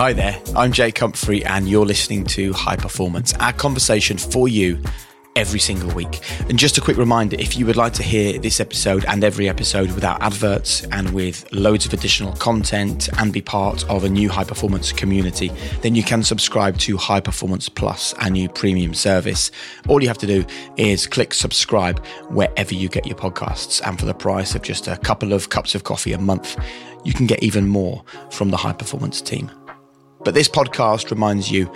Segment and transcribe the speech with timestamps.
[0.00, 4.82] Hi there, I'm Jake Humphrey, and you're listening to High Performance, our conversation for you
[5.36, 6.20] every single week.
[6.48, 9.46] And just a quick reminder if you would like to hear this episode and every
[9.46, 14.30] episode without adverts and with loads of additional content and be part of a new
[14.30, 19.50] high performance community, then you can subscribe to High Performance Plus, our new premium service.
[19.86, 20.46] All you have to do
[20.78, 23.86] is click subscribe wherever you get your podcasts.
[23.86, 26.56] And for the price of just a couple of cups of coffee a month,
[27.04, 29.50] you can get even more from the high performance team.
[30.22, 31.70] But this podcast reminds you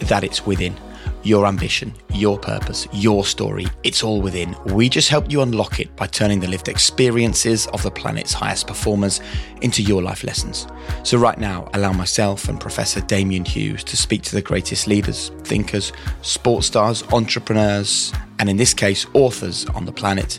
[0.00, 0.76] that it's within
[1.22, 3.66] your ambition, your purpose, your story.
[3.82, 4.54] It's all within.
[4.66, 8.66] We just help you unlock it by turning the lived experiences of the planet's highest
[8.66, 9.20] performers
[9.62, 10.66] into your life lessons.
[11.02, 15.30] So, right now, allow myself and Professor Damian Hughes to speak to the greatest leaders,
[15.42, 20.38] thinkers, sports stars, entrepreneurs, and in this case, authors on the planet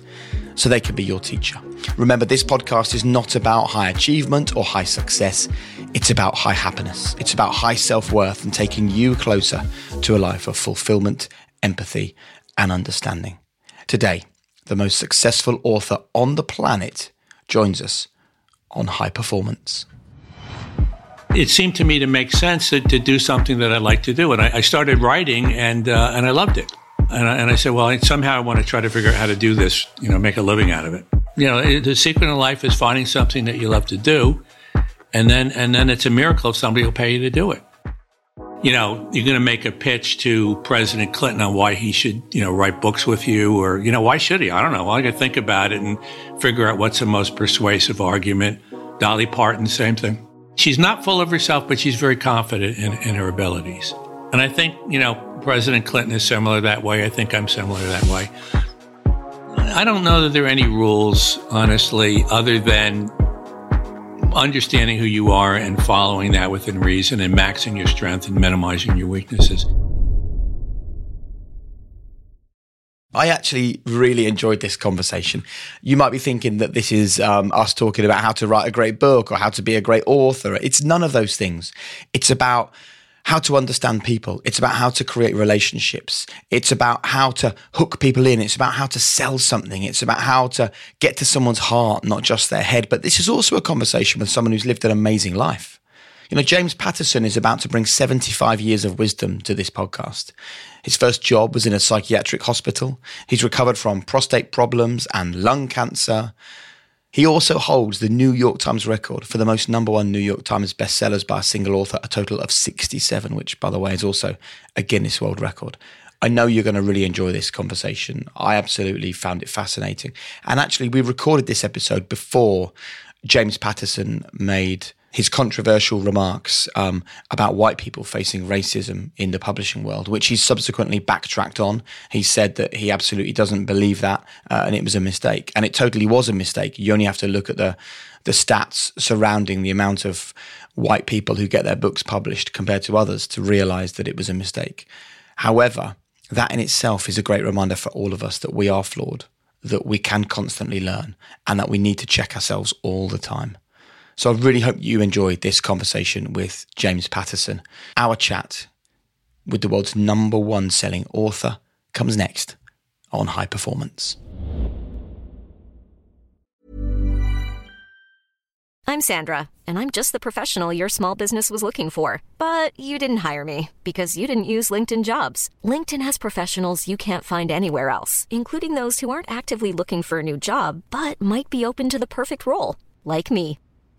[0.58, 1.60] so they can be your teacher.
[1.98, 5.48] Remember, this podcast is not about high achievement or high success.
[5.94, 7.16] It's about high happiness.
[7.20, 9.64] It's about high self worth and taking you closer
[10.02, 11.30] to a life of fulfillment,
[11.62, 12.16] empathy,
[12.58, 13.38] and understanding.
[13.86, 14.24] Today,
[14.66, 17.12] the most successful author on the planet
[17.48, 18.08] joins us
[18.72, 19.86] on high performance.
[21.36, 24.14] It seemed to me to make sense to, to do something that I like to
[24.14, 26.72] do, and I, I started writing, and uh, and I loved it.
[27.10, 29.28] And I, and I said, well, somehow I want to try to figure out how
[29.28, 31.06] to do this, you know, make a living out of it.
[31.38, 34.44] You know, the secret in life is finding something that you love to do,
[35.14, 37.62] and then and then it's a miracle if somebody will pay you to do it.
[38.64, 42.24] You know, you're going to make a pitch to President Clinton on why he should,
[42.32, 44.50] you know, write books with you, or you know, why should he?
[44.50, 44.90] I don't know.
[44.90, 46.00] I got to think about it and
[46.42, 48.60] figure out what's the most persuasive argument.
[49.00, 50.28] Dolly Parton, same thing.
[50.56, 53.94] She's not full of herself, but she's very confident in, in her abilities.
[54.34, 55.14] And I think, you know,
[55.48, 57.06] President Clinton is similar that way.
[57.06, 58.30] I think I'm similar that way.
[59.56, 63.10] I don't know that there are any rules, honestly, other than
[64.34, 68.98] understanding who you are and following that within reason and maxing your strength and minimizing
[68.98, 69.66] your weaknesses.
[73.14, 75.46] I actually really enjoyed this conversation.
[75.82, 78.72] You might be thinking that this is um, us talking about how to write a
[78.72, 80.56] great book or how to be a great author.
[80.56, 81.72] It's none of those things.
[82.12, 82.74] It's about
[83.28, 84.42] how to understand people.
[84.46, 86.26] It's about how to create relationships.
[86.50, 88.40] It's about how to hook people in.
[88.40, 89.84] It's about how to sell something.
[89.84, 90.72] It's about how to
[91.02, 92.88] get to someone's heart, not just their head.
[92.88, 95.78] But this is also a conversation with someone who's lived an amazing life.
[96.30, 100.32] You know, James Patterson is about to bring 75 years of wisdom to this podcast.
[100.84, 102.98] His first job was in a psychiatric hospital.
[103.28, 106.34] He's recovered from prostate problems and lung cancer.
[107.12, 110.44] He also holds the New York Times record for the most number one New York
[110.44, 114.04] Times bestsellers by a single author, a total of 67, which, by the way, is
[114.04, 114.36] also
[114.76, 115.78] a Guinness World Record.
[116.22, 118.26] I know you're going to really enjoy this conversation.
[118.36, 120.14] I absolutely found it fascinating.
[120.46, 122.74] And actually, we recorded this episode before
[123.26, 129.84] James Patterson made his controversial remarks um, about white people facing racism in the publishing
[129.84, 131.82] world, which he's subsequently backtracked on.
[132.12, 135.66] He said that he absolutely doesn't believe that, uh, and it was a mistake, and
[135.66, 136.78] it totally was a mistake.
[136.78, 137.76] You only have to look at the
[138.26, 140.36] the stats surrounding the amount of
[140.76, 144.30] white people who get their books published compared to others to realize that it was
[144.30, 144.86] a mistake.
[145.38, 145.96] However,
[146.30, 149.26] that in itself is a great reminder for all of us that we are flawed,
[149.64, 151.16] that we can constantly learn,
[151.48, 153.58] and that we need to check ourselves all the time.
[154.18, 157.62] So I really hope you enjoyed this conversation with James Patterson.
[157.96, 158.68] Our chat
[159.46, 161.60] with the world's number one selling author
[161.94, 162.58] comes next
[163.12, 164.18] on High Performance.
[168.90, 172.24] I'm Sandra, and I'm just the professional your small business was looking for.
[172.40, 175.52] But you didn't hire me because you didn't use LinkedIn jobs.
[175.64, 180.20] LinkedIn has professionals you can't find anywhere else, including those who aren't actively looking for
[180.20, 183.60] a new job but might be open to the perfect role, like me.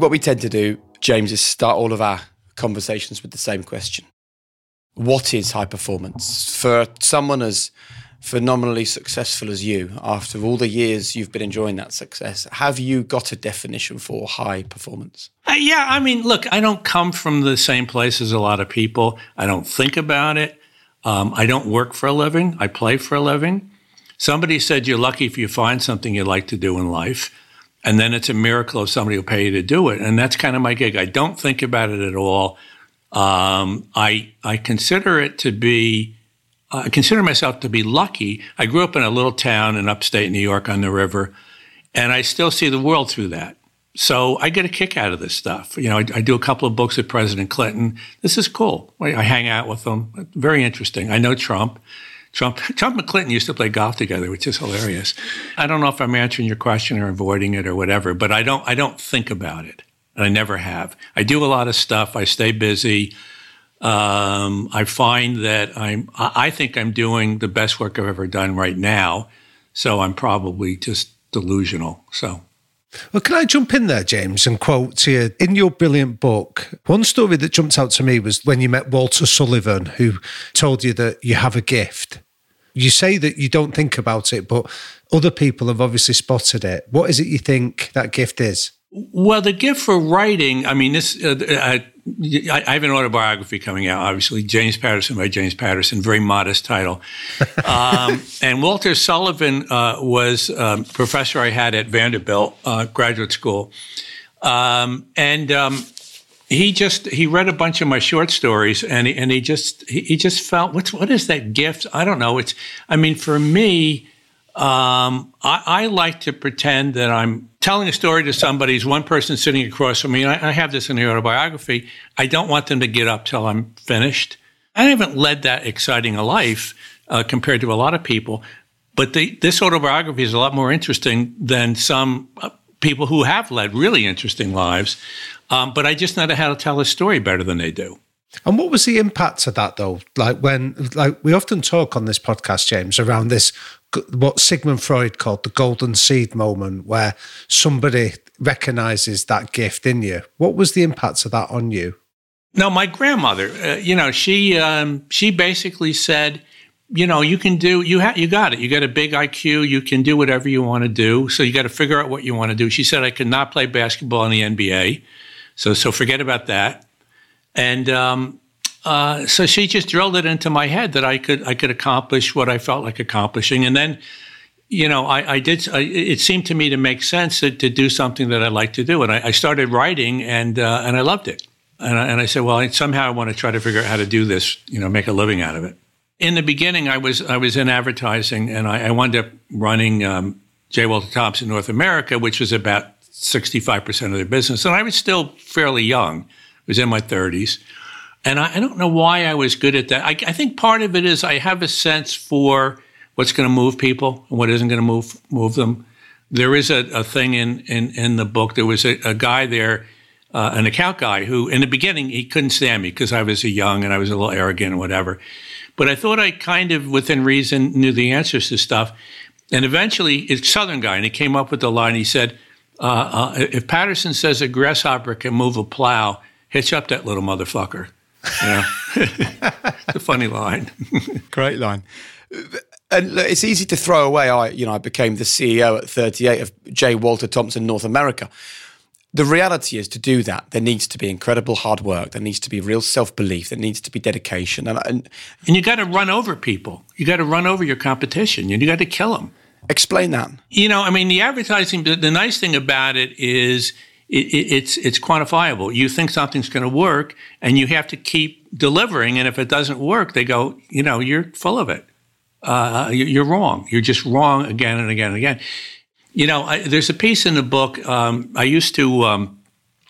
[0.00, 2.22] What we tend to do, James, is start all of our
[2.56, 4.06] conversations with the same question.
[4.94, 6.56] What is high performance?
[6.56, 7.70] For someone as
[8.18, 13.02] phenomenally successful as you, after all the years you've been enjoying that success, have you
[13.02, 15.28] got a definition for high performance?
[15.46, 18.58] Uh, yeah, I mean, look, I don't come from the same place as a lot
[18.58, 19.18] of people.
[19.36, 20.58] I don't think about it.
[21.04, 22.56] Um, I don't work for a living.
[22.58, 23.70] I play for a living.
[24.16, 27.30] Somebody said you're lucky if you find something you like to do in life.
[27.82, 30.00] And then it's a miracle if somebody will pay you to do it.
[30.00, 30.96] And that's kind of my gig.
[30.96, 32.58] I don't think about it at all.
[33.12, 36.16] Um, I I consider it to be
[36.70, 38.42] I consider myself to be lucky.
[38.56, 41.34] I grew up in a little town in upstate New York on the river,
[41.94, 43.56] and I still see the world through that.
[43.96, 45.76] So I get a kick out of this stuff.
[45.76, 47.98] You know, I, I do a couple of books with President Clinton.
[48.20, 48.94] This is cool.
[49.00, 50.28] I, I hang out with them.
[50.34, 51.10] Very interesting.
[51.10, 51.80] I know Trump.
[52.32, 55.14] Trump, Trump and Clinton used to play golf together, which is hilarious.
[55.56, 58.42] I don't know if I'm answering your question or avoiding it or whatever, but I
[58.42, 58.66] don't.
[58.68, 59.82] I don't think about it,
[60.14, 60.96] and I never have.
[61.16, 62.14] I do a lot of stuff.
[62.14, 63.14] I stay busy.
[63.80, 68.54] Um, I find that I'm, I think I'm doing the best work I've ever done
[68.54, 69.28] right now.
[69.72, 72.04] So I'm probably just delusional.
[72.12, 72.42] So.
[73.12, 75.30] Well, can I jump in there, James, and quote to you?
[75.38, 78.90] In your brilliant book, one story that jumped out to me was when you met
[78.90, 80.14] Walter Sullivan, who
[80.54, 82.20] told you that you have a gift.
[82.74, 84.70] You say that you don't think about it, but
[85.12, 86.86] other people have obviously spotted it.
[86.90, 88.72] What is it you think that gift is?
[88.92, 91.86] Well, the gift for writing, I mean, this, uh, I,
[92.50, 97.00] I, have an autobiography coming out, obviously, James Patterson by James Patterson, very modest title.
[97.64, 103.32] um, and Walter Sullivan uh, was a um, professor I had at Vanderbilt uh, Graduate
[103.32, 103.72] School.
[104.42, 105.84] Um, and um,
[106.50, 109.88] he just he read a bunch of my short stories and he, and he just
[109.88, 112.54] he, he just felt what's what is that gift I don't know it's
[112.88, 114.09] I mean for me
[114.60, 118.74] um, I, I, like to pretend that I'm telling a story to somebody.
[118.74, 120.26] Who's one person sitting across from me.
[120.26, 121.88] I, I, have this in the autobiography.
[122.18, 124.36] I don't want them to get up till I'm finished.
[124.76, 126.74] I haven't led that exciting a life
[127.08, 128.42] uh, compared to a lot of people,
[128.94, 133.72] but this autobiography is a lot more interesting than some uh, people who have led
[133.72, 135.00] really interesting lives.
[135.48, 137.98] Um, but I just know how to tell a story better than they do.
[138.44, 140.00] And what was the impact of that though?
[140.16, 143.52] Like when, like we often talk on this podcast, James, around this,
[144.12, 147.14] what Sigmund Freud called the golden seed moment, where
[147.48, 150.22] somebody recognizes that gift in you.
[150.36, 151.96] What was the impact of that on you?
[152.54, 156.42] No, my grandmother, uh, you know, she, um, she basically said,
[156.92, 158.58] you know, you can do, you ha- you got it.
[158.58, 159.68] You got a big IQ.
[159.68, 161.28] You can do whatever you want to do.
[161.28, 162.68] So you got to figure out what you want to do.
[162.68, 165.02] She said, I could not play basketball in the NBA.
[165.54, 166.89] So, so forget about that.
[167.54, 168.40] And um,
[168.84, 172.34] uh, so she just drilled it into my head that I could I could accomplish
[172.34, 173.64] what I felt like accomplishing.
[173.66, 173.98] And then,
[174.68, 175.68] you know, I, I did.
[175.68, 178.72] I, it seemed to me to make sense to, to do something that I like
[178.74, 181.46] to do, and I, I started writing, and uh, and I loved it.
[181.78, 183.96] And I, and I said, well, somehow I want to try to figure out how
[183.96, 184.58] to do this.
[184.66, 185.76] You know, make a living out of it.
[186.18, 190.04] In the beginning, I was I was in advertising, and I, I wound up running
[190.04, 190.86] um, J.
[190.86, 194.82] Walter Thompson North America, which was about sixty five percent of their business, and I
[194.82, 196.28] was still fairly young
[196.70, 197.58] was in my 30s.
[198.24, 200.04] And I, I, don't know why I was good at that.
[200.04, 202.80] I, I, think part of it is I have a sense for
[203.16, 205.84] what's going to move people and what isn't going to move move them.
[206.30, 208.54] There is a, a thing in, in, in the book.
[208.54, 209.86] There was a, a guy there,
[210.32, 213.42] uh, an account guy, who in the beginning he couldn't stand me because I was
[213.42, 215.18] a young and I was a little arrogant and whatever.
[215.74, 218.92] But I thought I kind of, within reason, knew the answers to stuff.
[219.50, 221.96] And eventually, it's Southern guy, and he came up with the line.
[221.96, 222.38] He said,
[222.78, 227.22] uh, uh, "If Patterson says a grasshopper can move a plow." Hitch up that little
[227.22, 227.88] motherfucker.
[228.42, 228.64] Yeah,
[228.96, 230.70] it's a funny line.
[231.30, 231.82] Great line.
[232.90, 234.28] And it's easy to throw away.
[234.28, 236.94] I, you know, I became the CEO at 38 of J.
[236.96, 238.28] Walter Thompson North America.
[239.12, 242.12] The reality is to do that, there needs to be incredible hard work.
[242.12, 243.48] There needs to be real self belief.
[243.48, 244.68] There needs to be dedication.
[244.68, 245.08] And, and,
[245.46, 246.84] and you got to run over people.
[246.96, 248.50] You got to run over your competition.
[248.50, 249.32] And you got to kill them.
[249.68, 250.30] Explain that.
[250.48, 253.72] You know, I mean, the advertising, the nice thing about it is
[254.10, 255.74] it, it's it's quantifiable.
[255.74, 259.18] You think something's going to work, and you have to keep delivering.
[259.18, 261.86] And if it doesn't work, they go, you know, you're full of it.
[262.42, 263.68] Uh, you're wrong.
[263.70, 265.40] You're just wrong again and again and again.
[266.12, 267.86] You know, I, there's a piece in the book.
[267.86, 269.40] Um, I used to um,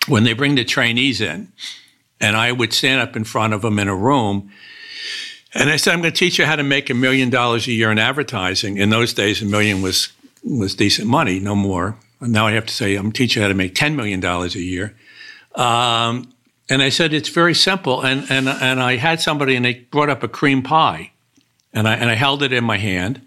[0.06, 1.50] when they bring the trainees in,
[2.20, 4.50] and I would stand up in front of them in a room.
[5.54, 7.72] And I said, I'm going to teach you how to make a million dollars a
[7.72, 8.76] year in advertising.
[8.76, 10.12] In those days, a million was
[10.44, 13.74] was decent money, no more now I have to say I'm teaching how to make
[13.74, 14.94] $10 million a year.
[15.54, 16.32] Um,
[16.68, 18.02] and I said, it's very simple.
[18.02, 21.12] And, and, and I had somebody and they brought up a cream pie
[21.72, 23.22] and I, and I held it in my hand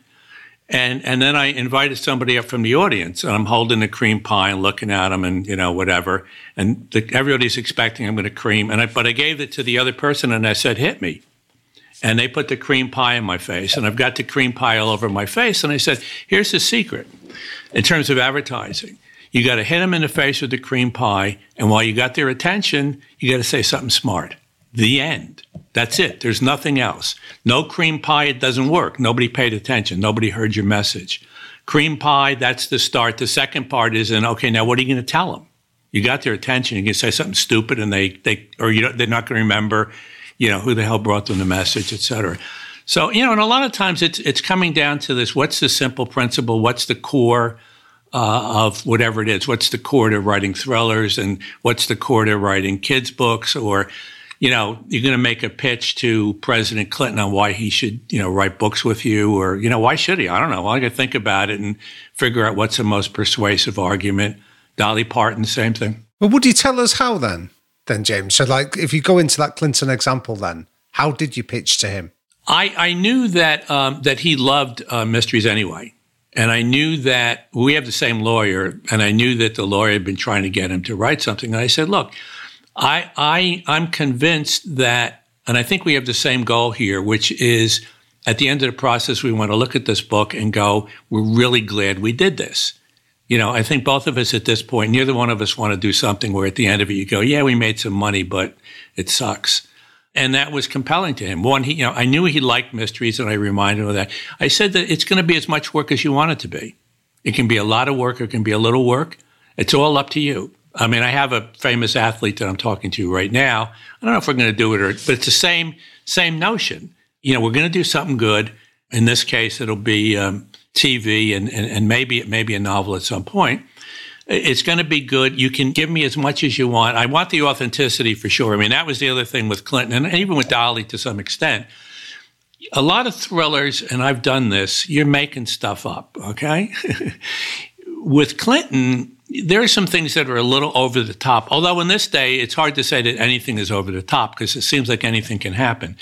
[0.70, 4.22] And and then I invited somebody up from the audience, and I'm holding the cream
[4.22, 6.26] pie and looking at them, and you know whatever.
[6.58, 9.64] And the, everybody's expecting I'm going to cream, and I, but I gave it to
[9.64, 11.22] the other person, and I said, "Hit me."
[12.02, 14.78] And they put the cream pie in my face, and I've got the cream pie
[14.78, 15.64] all over my face.
[15.64, 17.08] And I said, "Here's the secret,
[17.74, 18.98] in terms of advertising:
[19.32, 21.94] you got to hit them in the face with the cream pie, and while you
[21.94, 24.36] got their attention, you got to say something smart."
[24.74, 25.44] The end.
[25.74, 26.22] That's it.
[26.22, 27.16] There's nothing else.
[27.46, 29.00] No cream pie, it doesn't work.
[29.00, 30.00] Nobody paid attention.
[30.00, 31.24] Nobody heard your message.
[31.66, 33.18] Cream pie, that's the start.
[33.18, 35.48] The second part is, and okay, now what are you going to tell them?
[35.92, 36.78] You got their attention.
[36.78, 39.92] You can say something stupid, and they they or you they're not going to remember,
[40.40, 42.38] you know, who the hell brought them the message, et cetera.
[42.86, 45.60] So you know, and a lot of times it's it's coming down to this: what's
[45.60, 46.60] the simple principle?
[46.60, 47.60] What's the core?
[48.16, 52.26] Uh, of whatever it is, what's the core to writing thrillers, and what's the core
[52.26, 53.90] to writing kids' books, or
[54.44, 58.02] you know, you're going to make a pitch to President Clinton on why he should,
[58.12, 60.28] you know, write books with you, or you know, why should he?
[60.28, 60.68] I don't know.
[60.68, 61.78] I got to think about it and
[62.14, 64.38] figure out what's the most persuasive argument.
[64.76, 66.06] Dolly Parton, same thing.
[66.20, 67.52] Well, would you tell us how then,
[67.86, 68.36] then James?
[68.36, 71.88] So, like, if you go into that Clinton example, then how did you pitch to
[71.88, 72.12] him?
[72.48, 75.94] I, I knew that um, that he loved uh, mysteries anyway.
[76.36, 79.94] And I knew that we have the same lawyer, and I knew that the lawyer
[79.94, 81.54] had been trying to get him to write something.
[81.54, 82.12] And I said, look,
[82.76, 87.32] I, I, I'm convinced that, and I think we have the same goal here, which
[87.34, 87.86] is
[88.26, 90.88] at the end of the process, we want to look at this book and go,
[91.10, 92.74] we're really glad we did this.
[93.28, 95.74] You know, I think both of us at this point, neither one of us want
[95.74, 97.94] to do something where at the end of it you go, yeah, we made some
[97.94, 98.58] money, but
[98.96, 99.68] it sucks.
[100.16, 101.42] And that was compelling to him.
[101.42, 104.12] One, he, you know, I knew he liked mysteries, and I reminded him of that.
[104.40, 106.48] I said that it's going to be as much work as you want it to
[106.48, 106.76] be.
[107.24, 109.18] It can be a lot of work, or it can be a little work.
[109.58, 110.54] It's all up to you.
[110.76, 113.72] I mean, I have a famous athlete that I'm talking to right now.
[114.02, 116.40] I don't know if we're going to do it or, but it's the same same
[116.40, 116.94] notion.
[117.22, 118.52] You know, we're going to do something good.
[118.92, 122.60] In this case, it'll be um, TV and, and, and maybe it may be a
[122.60, 123.64] novel at some point.
[124.26, 125.40] It's going to be good.
[125.40, 126.96] You can give me as much as you want.
[126.96, 128.54] I want the authenticity for sure.
[128.54, 131.20] I mean, that was the other thing with Clinton and even with Dolly to some
[131.20, 131.66] extent.
[132.72, 136.74] A lot of thrillers, and I've done this, you're making stuff up, okay?
[137.98, 141.52] with Clinton, there are some things that are a little over the top.
[141.52, 144.56] Although in this day, it's hard to say that anything is over the top because
[144.56, 145.98] it seems like anything can happen.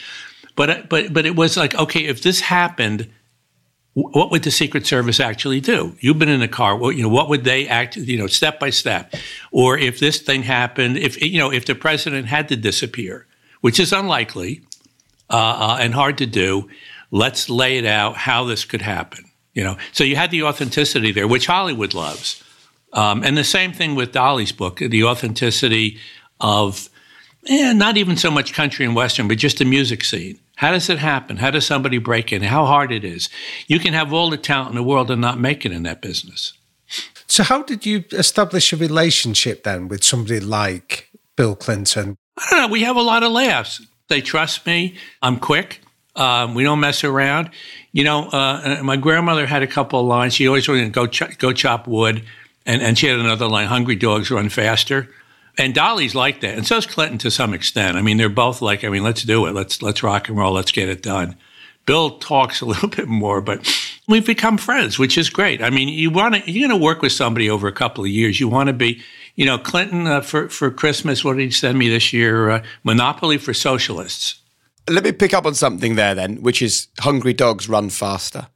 [0.56, 3.10] But but but it was like okay, if this happened,
[3.94, 5.96] what would the Secret Service actually do?
[6.00, 6.78] You've been in a car.
[6.78, 7.98] Well, you know what would they act?
[7.98, 9.14] You know, step by step.
[9.52, 13.28] Or if this thing happened, if you know, if the president had to disappear,
[13.60, 14.62] which is unlikely
[15.30, 16.70] uh, uh, and hard to do,
[17.12, 19.26] let's lay it out how this could happen.
[19.54, 22.42] You know, so you had the authenticity there, which Hollywood loves.
[22.94, 25.98] Um, and the same thing with Dolly's book, the authenticity
[26.40, 26.90] of
[27.48, 30.40] eh, not even so much country and western, but just the music scene.
[30.62, 31.38] How does it happen?
[31.38, 32.44] How does somebody break in?
[32.44, 33.30] How hard it is?
[33.66, 36.04] You can have all the talent in the world and not make it in that
[36.04, 36.54] business.
[37.26, 42.16] So, how did you establish a relationship then with somebody like Bill Clinton?
[42.38, 42.68] I don't know.
[42.68, 43.82] We have a lot of laughs.
[44.08, 44.98] They trust me.
[45.24, 45.82] I'm quick.
[46.16, 47.50] Um, we don't mess around.
[47.92, 50.36] You know, uh, my grandmother had a couple of lines.
[50.36, 52.24] She always wanted to go ch- go chop wood.
[52.68, 55.10] And, and she had another line, hungry dogs run faster.
[55.58, 56.58] And Dolly's like that.
[56.58, 57.98] And so is Clinton to some extent.
[57.98, 59.54] I mean, they're both like, I mean, let's do it.
[59.54, 60.54] Let's, let's rock and roll.
[60.54, 61.36] Let's get it done.
[61.86, 63.70] Bill talks a little bit more, but
[64.08, 65.62] we've become friends, which is great.
[65.62, 68.10] I mean, you want to, you're going to work with somebody over a couple of
[68.10, 68.40] years.
[68.40, 69.02] You want to be,
[69.36, 72.50] you know, Clinton uh, for, for Christmas, what did he send me this year?
[72.50, 74.42] Uh, Monopoly for Socialists.
[74.90, 78.48] Let me pick up on something there then, which is hungry dogs run faster.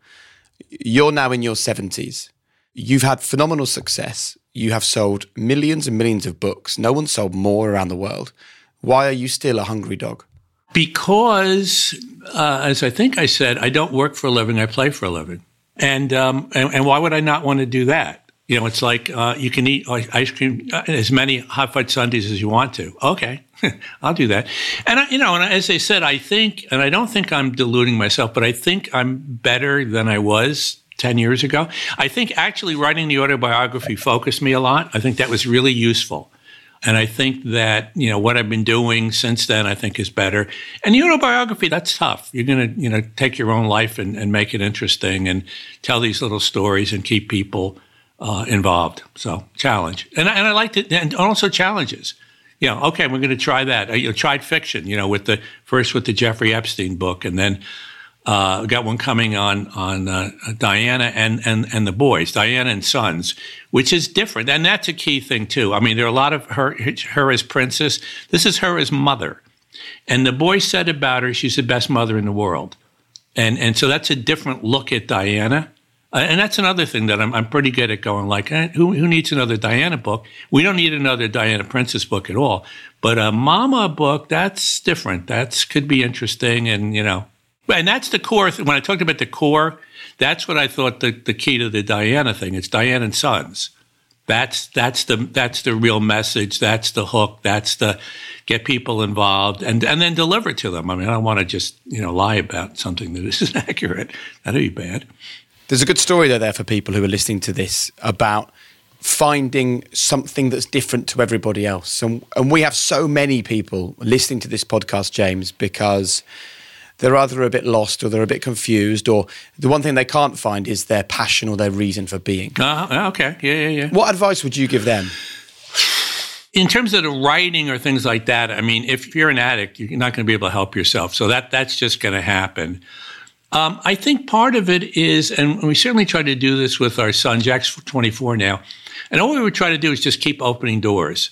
[0.70, 2.30] You're now in your 70s.
[2.74, 4.38] You've had phenomenal success.
[4.56, 6.78] You have sold millions and millions of books.
[6.78, 8.32] No one sold more around the world.
[8.80, 10.24] Why are you still a hungry dog?
[10.74, 11.94] Because,
[12.34, 15.08] uh, as I think I said, I don't work for a living, I play for
[15.08, 15.44] a living.
[15.76, 18.32] And, um, and, and, why would I not want to do that?
[18.48, 21.92] You know, it's like uh, you can eat ice cream, uh, as many hot fudge
[21.92, 22.96] sundaes as you want to.
[23.04, 23.44] Okay,
[24.02, 24.48] I'll do that.
[24.88, 27.52] And, I, you know, and as I said, I think, and I don't think I'm
[27.52, 31.68] deluding myself, but I think I'm better than I was 10 years ago.
[31.98, 34.90] I think actually writing the autobiography focused me a lot.
[34.94, 36.32] I think that was really useful.
[36.84, 40.10] And I think that, you know, what I've been doing since then, I think is
[40.10, 40.48] better.
[40.84, 42.30] And the autobiography, that's tough.
[42.32, 45.44] You're going to, you know, take your own life and, and, make it interesting and
[45.82, 47.80] tell these little stories and keep people
[48.20, 49.02] uh, involved.
[49.16, 50.08] So challenge.
[50.16, 50.92] And, and I liked it.
[50.92, 52.14] And also challenges.
[52.60, 54.00] You know, okay, we're going to try that.
[54.00, 57.38] You know, tried fiction, you know, with the first with the Jeffrey Epstein book and
[57.38, 57.62] then
[58.26, 62.84] uh, got one coming on on uh, Diana and, and and the boys, Diana and
[62.84, 63.36] Sons,
[63.72, 65.74] which is different, and that's a key thing too.
[65.74, 66.76] I mean, there are a lot of her
[67.12, 68.00] her as princess.
[68.30, 69.42] This is her as mother,
[70.08, 72.78] and the boys said about her, she's the best mother in the world,
[73.36, 75.72] and and so that's a different look at Diana.
[76.14, 78.94] Uh, and that's another thing that I'm, I'm pretty good at going like, eh, who,
[78.94, 80.26] who needs another Diana book?
[80.50, 82.66] We don't need another Diana Princess book at all.
[83.02, 85.28] But a Mama book, that's different.
[85.28, 86.70] That's could be interesting.
[86.70, 87.26] And, you know,
[87.70, 88.52] and that's the core.
[88.52, 89.80] Th- when I talked about the core,
[90.18, 92.56] that's what I thought the, the key to the Diana thing.
[92.56, 93.72] It's Diana and Sons.
[94.28, 96.60] That's that's the that's the real message.
[96.60, 97.40] That's the hook.
[97.44, 98.00] That's the
[98.48, 100.90] get people involved and and then deliver to them.
[100.90, 104.12] I mean, I don't want to just you know lie about something that isn't accurate.
[104.44, 105.06] That'd be bad.
[105.68, 108.52] There's a good story though there for people who are listening to this about
[109.06, 112.02] finding something that's different to everybody else.
[112.02, 116.24] And, and we have so many people listening to this podcast, James, because
[117.00, 119.28] they're either a bit lost or they're a bit confused, or
[119.60, 122.54] the one thing they can't find is their passion or their reason for being.
[122.60, 123.36] Uh, okay.
[123.42, 123.90] Yeah, yeah, yeah.
[123.90, 125.08] What advice would you give them?
[126.56, 129.78] in terms of the writing or things like that, I mean, if you're an addict,
[129.78, 131.14] you're not going to be able to help yourself.
[131.14, 132.82] So that that's just going to happen.
[133.52, 136.98] Um, I think part of it is, and we certainly try to do this with
[136.98, 137.42] our son.
[137.42, 138.62] Jack's 24 now,
[139.12, 141.30] and all we would try to do is just keep opening doors,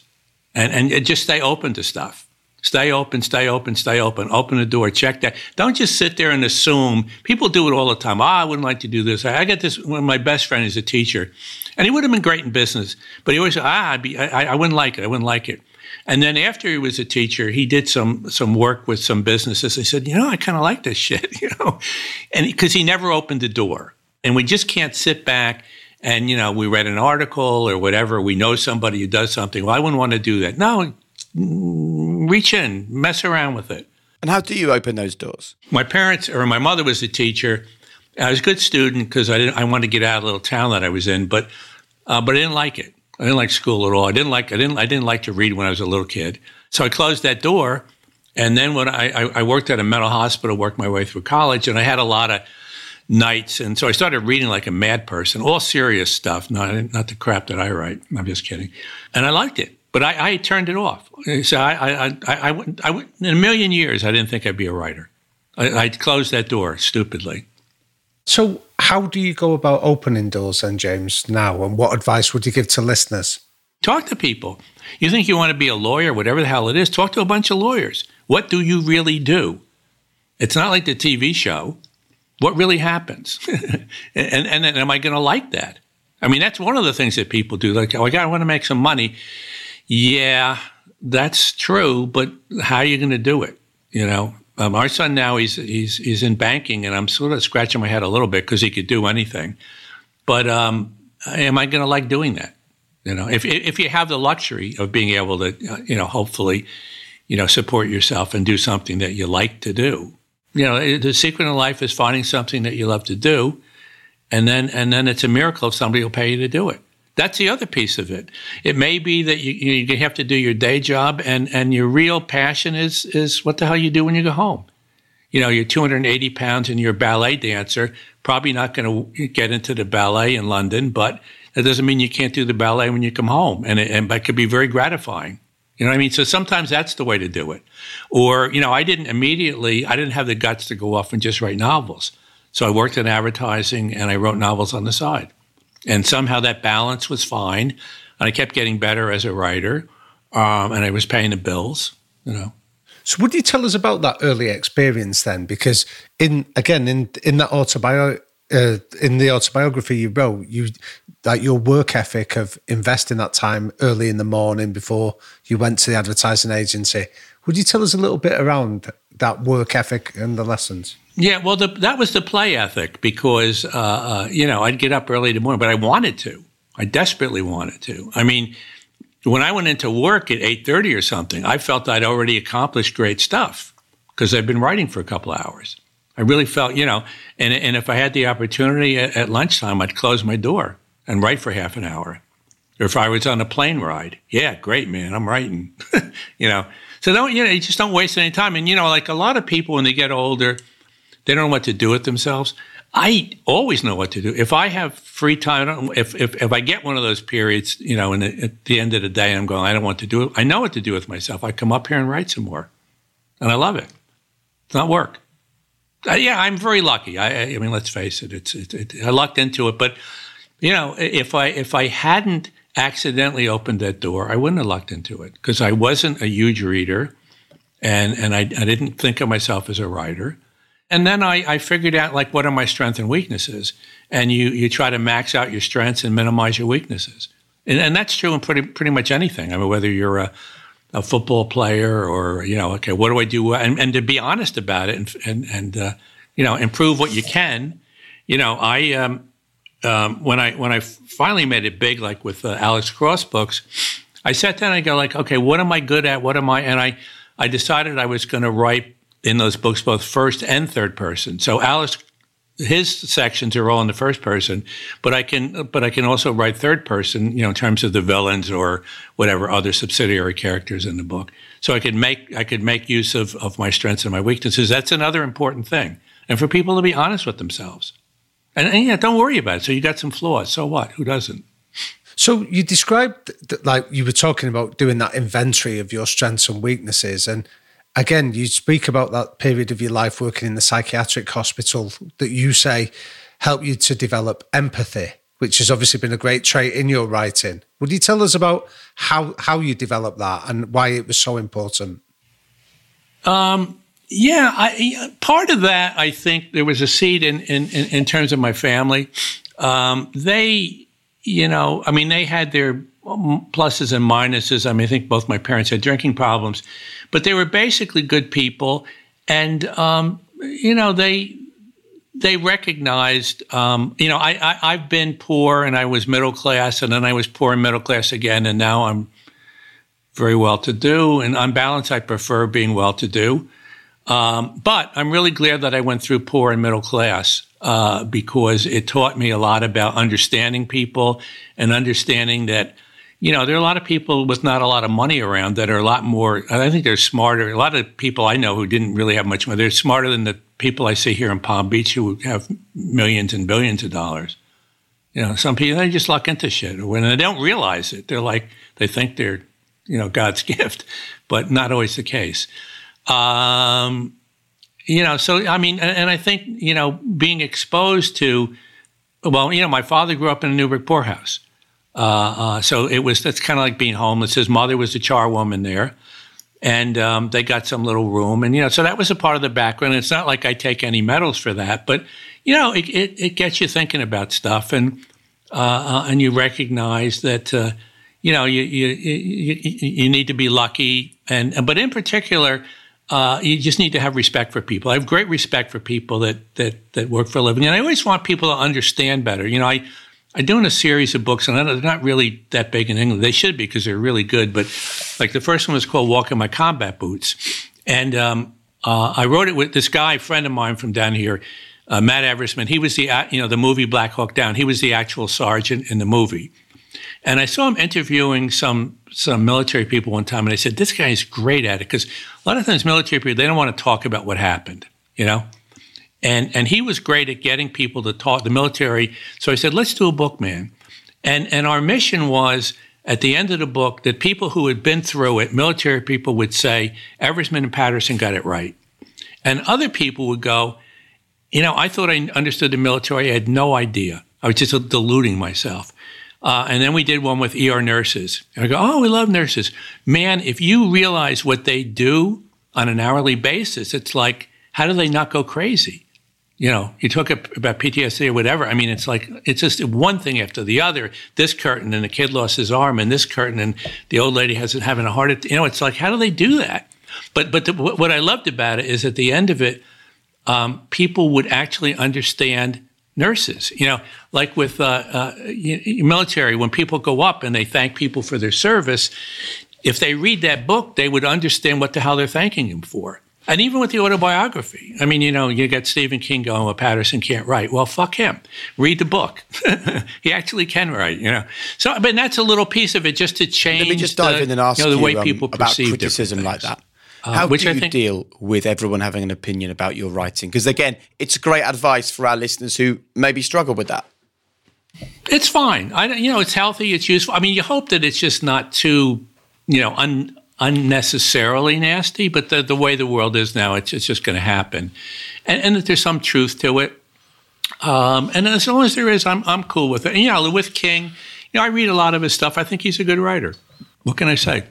[0.54, 2.28] and and just stay open to stuff.
[2.64, 4.32] Stay open, stay open, stay open.
[4.32, 5.36] Open the door, check that.
[5.58, 7.08] Don't just sit there and assume.
[7.24, 8.22] People do it all the time.
[8.22, 9.26] Oh, I wouldn't like to do this.
[9.26, 9.78] I got this.
[9.78, 11.30] One of my best friend is a teacher,
[11.76, 14.54] and he would have been great in business, but he always said, ah, be, I,
[14.54, 15.04] I wouldn't like it.
[15.04, 15.60] I wouldn't like it.
[16.08, 19.76] And then after he was a teacher, he did some some work with some businesses.
[19.76, 21.80] He said, you know, I kind of like this shit, you know,
[22.34, 23.94] and because he never opened the door,
[24.24, 25.66] and we just can't sit back
[26.00, 28.22] and you know we read an article or whatever.
[28.22, 29.66] We know somebody who does something.
[29.66, 30.58] Well, I wouldn't want to do that.
[30.58, 30.94] No,
[31.36, 33.90] reach in, mess around with it.
[34.22, 35.56] And how do you open those doors?
[35.72, 37.66] My parents or my mother was a teacher.
[38.20, 39.58] I was a good student because I didn't.
[39.58, 41.50] I wanted to get out of the little town that I was in, but
[42.08, 42.94] uh, but I didn't like it.
[43.20, 44.06] I didn't like school at all.
[44.06, 44.52] I didn't like.
[44.52, 44.78] I didn't.
[44.78, 46.40] I didn't like to read when I was a little kid.
[46.70, 47.86] So I closed that door.
[48.36, 51.22] And then when I, I, I worked at a mental hospital, worked my way through
[51.22, 52.42] college, and I had a lot of
[53.08, 57.08] nights, and so I started reading like a mad person, all serious stuff, not not
[57.08, 58.02] the crap that I write.
[58.18, 58.72] I'm just kidding,
[59.14, 59.78] and I liked it.
[59.94, 61.10] But I, I turned it off.
[61.44, 64.66] So I, I, I, I, I, in a million years, I didn't think I'd be
[64.66, 65.10] a writer.
[65.56, 67.46] I, I closed that door stupidly.
[68.26, 71.64] So, how do you go about opening doors then, James, now?
[71.64, 73.40] And what advice would you give to listeners?
[73.84, 74.60] Talk to people.
[75.00, 77.22] You think you want to be a lawyer, whatever the hell it is, talk to
[77.22, 78.06] a bunch of lawyers.
[78.28, 79.62] What do you really do?
[80.40, 81.78] It's not like the TV show.
[82.40, 83.40] What really happens?
[84.16, 85.80] and, and, and am I going to like that?
[86.22, 87.74] I mean, that's one of the things that people do.
[87.74, 89.16] Like, oh, I want to make some money.
[89.88, 90.60] Yeah,
[91.02, 93.60] that's true, but how are you going to do it?
[93.92, 97.44] You know, um, our son now he's he's he's in banking, and I'm sort of
[97.44, 99.58] scratching my head a little bit because he could do anything.
[100.26, 102.56] But um, am I going to like doing that?
[103.04, 106.06] You know, if if you have the luxury of being able to, uh, you know,
[106.06, 106.66] hopefully,
[107.28, 110.18] you know, support yourself and do something that you like to do.
[110.54, 113.62] You know, the secret in life is finding something that you love to do,
[114.32, 116.80] and then and then it's a miracle if somebody will pay you to do it.
[117.16, 118.30] That's the other piece of it.
[118.64, 121.88] It may be that you, you have to do your day job, and, and your
[121.88, 124.66] real passion is is what the hell you do when you go home.
[125.30, 127.94] You know, you're 280 pounds and you're a ballet dancer.
[128.22, 131.22] Probably not going to get into the ballet in London, but
[131.54, 134.10] that doesn't mean you can't do the ballet when you come home, and it, and
[134.10, 135.40] that could be very gratifying.
[135.78, 136.12] You know what I mean?
[136.12, 137.64] So sometimes that's the way to do it.
[138.12, 141.22] Or, you know, I didn't immediately, I didn't have the guts to go off and
[141.22, 142.12] just write novels.
[142.52, 145.34] So I worked in advertising and I wrote novels on the side.
[145.86, 147.72] And somehow that balance was fine.
[148.20, 149.88] And I kept getting better as a writer.
[150.32, 151.94] Um, and I was paying the bills,
[152.26, 152.54] you know.
[153.04, 155.46] So would you tell us about that early experience then?
[155.46, 155.86] Because
[156.20, 160.70] in again in in that autobiography uh, in the autobiography you wrote, you
[161.24, 165.16] that your work ethic of investing that time early in the morning before
[165.46, 167.08] you went to the advertising agency.
[167.46, 170.96] Would you tell us a little bit around that work ethic and the lessons?
[171.16, 174.92] Yeah, well, the, that was the play ethic because uh, uh, you know I'd get
[174.92, 176.44] up early in the morning, but I wanted to.
[176.76, 178.12] I desperately wanted to.
[178.16, 178.56] I mean,
[179.24, 182.96] when I went into work at eight thirty or something, I felt I'd already accomplished
[182.96, 183.74] great stuff
[184.10, 185.80] because I'd been writing for a couple hours.
[186.18, 187.04] I really felt, you know,
[187.38, 191.22] and and if I had the opportunity at, at lunchtime, I'd close my door and
[191.22, 192.22] write for half an hour.
[192.80, 195.74] Or if I was on a plane ride, yeah, great, man, I'm writing.
[196.38, 196.66] you know,
[197.04, 198.56] so don't you know, you just don't waste any time.
[198.56, 200.58] And you know, like a lot of people when they get older
[201.26, 202.54] they don't know what to do with themselves.
[202.94, 204.34] I always know what to do.
[204.36, 207.96] If I have free time, if, if, if I get one of those periods, you
[207.96, 210.24] know, and at the end of the day, I'm going, I don't want to do
[210.24, 210.34] it.
[210.36, 211.44] I know what to do with myself.
[211.44, 212.70] I come up here and write some more.
[213.42, 213.88] And I love it.
[214.66, 215.20] It's not work.
[216.08, 217.18] Uh, yeah, I'm very lucky.
[217.18, 219.80] I, I mean, let's face it, it's, it, it, I lucked into it.
[219.80, 219.96] But,
[220.60, 224.92] you know, if I, if I hadn't accidentally opened that door, I wouldn't have lucked
[224.92, 227.16] into it because I wasn't a huge reader
[227.82, 230.38] and, and I, I didn't think of myself as a writer.
[230.90, 233.74] And then I, I figured out like what are my strengths and weaknesses,
[234.12, 237.30] and you you try to max out your strengths and minimize your weaknesses,
[237.66, 239.54] and, and that's true in pretty pretty much anything.
[239.54, 240.32] I mean, whether you're a
[240.94, 243.56] a football player or you know, okay, what do I do?
[243.56, 245.94] And, and to be honest about it, and and, and uh,
[246.36, 247.80] you know, improve what you can.
[248.28, 249.30] You know, I um,
[249.84, 253.62] um, when I when I finally made it big, like with uh, Alex Cross books,
[254.26, 256.22] I sat down and I go like, okay, what am I good at?
[256.22, 256.62] What am I?
[256.62, 256.98] And I
[257.38, 261.40] I decided I was going to write in those books both first and third person.
[261.40, 261.98] So Alex
[262.58, 264.64] his sections are all in the first person,
[265.02, 267.94] but I can but I can also write third person, you know, in terms of
[267.94, 268.84] the villains or
[269.16, 271.32] whatever other subsidiary characters in the book.
[271.62, 274.70] So I could make I could make use of, of my strengths and my weaknesses.
[274.70, 276.00] That's another important thing.
[276.30, 277.94] And for people to be honest with themselves.
[278.56, 279.64] And, and yeah, don't worry about it.
[279.64, 280.52] So you got some flaws.
[280.52, 280.92] So what?
[280.94, 281.44] Who doesn't?
[282.16, 286.48] So you described that, like you were talking about doing that inventory of your strengths
[286.48, 287.48] and weaknesses and
[287.96, 292.30] again, you speak about that period of your life working in the psychiatric hospital that
[292.30, 292.92] you say
[293.40, 297.62] helped you to develop empathy, which has obviously been a great trait in your writing.
[297.80, 301.38] Would you tell us about how how you developed that and why it was so
[301.38, 302.02] important?
[303.26, 303.83] Um,
[304.16, 308.32] yeah, I, part of that, I think there was a seed in in, in terms
[308.32, 309.10] of my family.
[309.58, 310.88] Um, they,
[311.24, 314.70] you know, I mean, they had their pluses and minuses.
[314.70, 316.62] I mean, I think both my parents had drinking problems,
[317.12, 318.86] but they were basically good people,
[319.28, 321.36] and um, you know they
[322.14, 323.52] they recognized.
[323.52, 327.04] Um, you know, I, I have been poor and I was middle class, and then
[327.04, 329.08] I was poor and middle class again, and now I'm
[330.14, 331.22] very well to do.
[331.22, 333.50] And on balance, I prefer being well to do.
[334.06, 338.66] Um, but I'm really glad that I went through poor and middle class uh, because
[338.66, 341.22] it taught me a lot about understanding people
[341.58, 342.76] and understanding that
[343.24, 345.56] you know, there are a lot of people with not a lot of money around
[345.56, 347.52] that are a lot more, I think they're smarter.
[347.52, 350.26] A lot of people I know who didn't really have much money, they're smarter than
[350.26, 354.36] the people I see here in Palm Beach who have millions and billions of dollars.
[355.14, 356.86] You know, some people, they just luck into shit.
[356.86, 359.42] When they don't realize it, they're like, they think they're,
[359.86, 360.84] you know, God's gift,
[361.30, 362.48] but not always the case.
[363.08, 364.18] Um,
[364.86, 368.56] you know, so, I mean, and, and I think, you know, being exposed to,
[369.24, 371.40] well, you know, my father grew up in a Newburgh poorhouse.
[371.96, 372.00] Uh,
[372.38, 374.34] uh, so it was that's kind of like being homeless.
[374.34, 375.96] His mother was a charwoman there,
[376.62, 379.36] and um, they got some little room, and you know, so that was a part
[379.36, 379.94] of the background.
[379.94, 382.04] It's not like I take any medals for that, but
[382.44, 385.06] you know, it, it, it gets you thinking about stuff, and
[385.52, 385.56] uh,
[386.06, 387.72] uh and you recognize that uh,
[388.24, 392.64] you know you, you you you need to be lucky, and but in particular.
[393.14, 394.90] Uh, you just need to have respect for people.
[394.90, 397.80] I have great respect for people that that that work for a living, and I
[397.80, 399.48] always want people to understand better.
[399.48, 399.86] You know, I
[400.34, 403.24] I'm doing a series of books, and they're not really that big in England.
[403.24, 404.52] They should be because they're really good.
[404.52, 404.66] But
[405.20, 407.36] like the first one was called "Walk in My Combat Boots,"
[407.86, 411.40] and um, uh, I wrote it with this guy, friend of mine from down here,
[411.88, 412.68] uh, Matt Eversmann.
[412.68, 414.56] He was the you know the movie Black Hawk Down.
[414.56, 416.52] He was the actual sergeant in the movie,
[417.26, 420.92] and I saw him interviewing some some military people one time, and I said, "This
[420.92, 422.10] guy is great at it," because a
[422.50, 425.44] lot of times military people they don't want to talk about what happened, you know.
[426.24, 429.14] And, and he was great at getting people to talk, the military.
[429.40, 430.72] So I said, let's do a book, man.
[431.24, 432.74] And, and our mission was
[433.06, 436.36] at the end of the book that people who had been through it, military people
[436.36, 438.76] would say, Eversmann and Patterson got it right.
[439.44, 440.78] And other people would go,
[441.52, 443.30] you know, I thought I understood the military.
[443.30, 444.24] I had no idea.
[444.42, 445.92] I was just deluding myself.
[446.44, 448.44] Uh, and then we did one with ER nurses.
[448.56, 449.72] And I go, oh, we love nurses.
[450.06, 452.44] Man, if you realize what they do
[452.76, 456.06] on an hourly basis, it's like, how do they not go crazy?
[456.58, 458.66] you know, you talk about PTSD or whatever.
[458.66, 461.12] I mean, it's like it's just one thing after the other.
[461.36, 463.76] This curtain and the kid lost his arm, and this curtain and
[464.08, 465.52] the old lady has having a heart attack.
[465.52, 466.90] You know, it's like how do they do that?
[467.34, 469.84] But but the, what I loved about it is at the end of it,
[470.48, 473.72] um, people would actually understand nurses.
[473.72, 475.36] You know, like with uh, uh,
[475.86, 479.10] military, when people go up and they thank people for their service,
[479.84, 483.22] if they read that book, they would understand what the hell they're thanking them for.
[483.46, 486.74] And even with the autobiography, I mean, you know, you get Stephen King going, well,
[486.74, 487.74] Patterson can't write.
[487.74, 488.40] Well, fuck him.
[488.78, 489.44] Read the book.
[490.22, 491.44] he actually can write, you know.
[491.78, 494.16] So, I mean, that's a little piece of it just to change Let me just
[494.16, 496.42] dive the, in and ask you know, the way you, um, people about perceive criticism
[496.44, 496.82] like that.
[497.24, 500.50] Uh, How do you think, deal with everyone having an opinion about your writing?
[500.50, 504.06] Because again, it's great advice for our listeners who maybe struggle with that.
[505.30, 505.94] It's fine.
[505.94, 506.94] I, you know, it's healthy.
[506.94, 507.34] It's useful.
[507.34, 509.26] I mean, you hope that it's just not too,
[509.68, 514.06] you know, un, unnecessarily nasty, but the, the way the world is now, it's, it's
[514.06, 514.92] just going to happen.
[515.46, 517.02] And, and that there's some truth to it.
[517.82, 520.14] Um, and as long as there is, I'm, I'm cool with it.
[520.14, 522.58] And, you know, with King, you know, I read a lot of his stuff.
[522.58, 523.56] I think he's a good writer.
[524.04, 524.66] What can I say?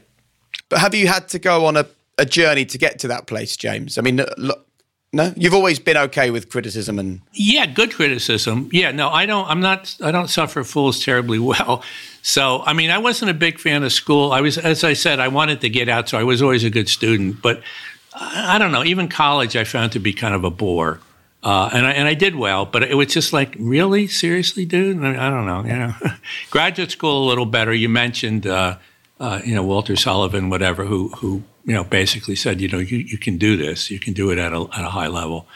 [0.68, 1.86] But have you had to go on a,
[2.18, 3.98] a journey to get to that place, James?
[3.98, 4.66] I mean, look,
[5.14, 8.70] No, you've always been okay with criticism and yeah, good criticism.
[8.72, 9.46] Yeah, no, I don't.
[9.48, 9.94] I'm not.
[10.02, 11.82] I don't suffer fools terribly well.
[12.22, 14.32] So, I mean, I wasn't a big fan of school.
[14.32, 16.70] I was, as I said, I wanted to get out, so I was always a
[16.70, 17.42] good student.
[17.42, 17.62] But
[18.14, 18.84] I, I don't know.
[18.84, 21.00] Even college, I found to be kind of a bore.
[21.42, 25.02] Uh, and I and I did well, but it was just like, really, seriously, dude.
[25.04, 25.62] I, I don't know.
[25.64, 25.94] You know,
[26.50, 27.74] graduate school a little better.
[27.74, 28.78] You mentioned, uh,
[29.18, 32.98] uh, you know, Walter Sullivan, whatever, who who you know, basically said, you know, you,
[32.98, 33.90] you can do this.
[33.90, 35.46] You can do it at a, at a high level.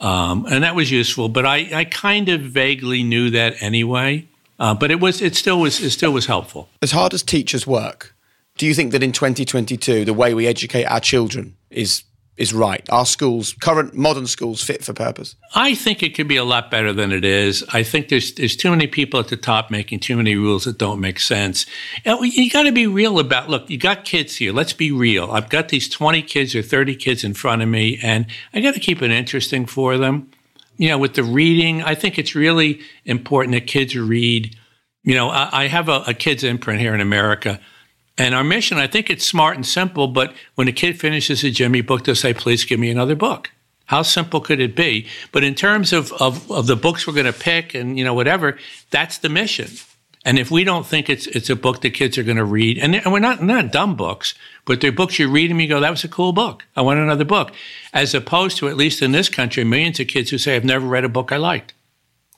[0.00, 4.26] Um, and that was useful, but I, I kind of vaguely knew that anyway.
[4.58, 6.68] Uh, but it was it still was it still was helpful.
[6.80, 8.14] As hard as teachers work,
[8.58, 12.04] do you think that in 2022 the way we educate our children is
[12.36, 12.88] is right?
[12.90, 15.36] Our schools, current modern schools, fit for purpose?
[15.54, 17.62] I think it could be a lot better than it is.
[17.72, 20.78] I think there's there's too many people at the top making too many rules that
[20.78, 21.66] don't make sense.
[22.04, 23.50] You got to be real about.
[23.50, 24.52] Look, you got kids here.
[24.52, 25.30] Let's be real.
[25.30, 28.74] I've got these 20 kids or 30 kids in front of me, and I got
[28.74, 30.30] to keep it interesting for them.
[30.78, 34.56] You know, with the reading, I think it's really important that kids read.
[35.04, 37.60] You know, I, I have a, a kids imprint here in America
[38.18, 41.50] and our mission, I think it's smart and simple, but when a kid finishes a
[41.50, 43.50] Jimmy book, they'll say, please give me another book.
[43.86, 45.06] How simple could it be?
[45.32, 48.14] But in terms of, of, of the books we're going to pick and, you know,
[48.14, 48.58] whatever,
[48.90, 49.68] that's the mission.
[50.24, 52.78] And if we don't think it's it's a book that kids are going to read,
[52.78, 55.80] and, and we're not not dumb books, but they're books you read and you go,
[55.80, 56.64] that was a cool book.
[56.76, 57.50] I want another book.
[57.92, 60.86] As opposed to, at least in this country, millions of kids who say, I've never
[60.86, 61.74] read a book I liked.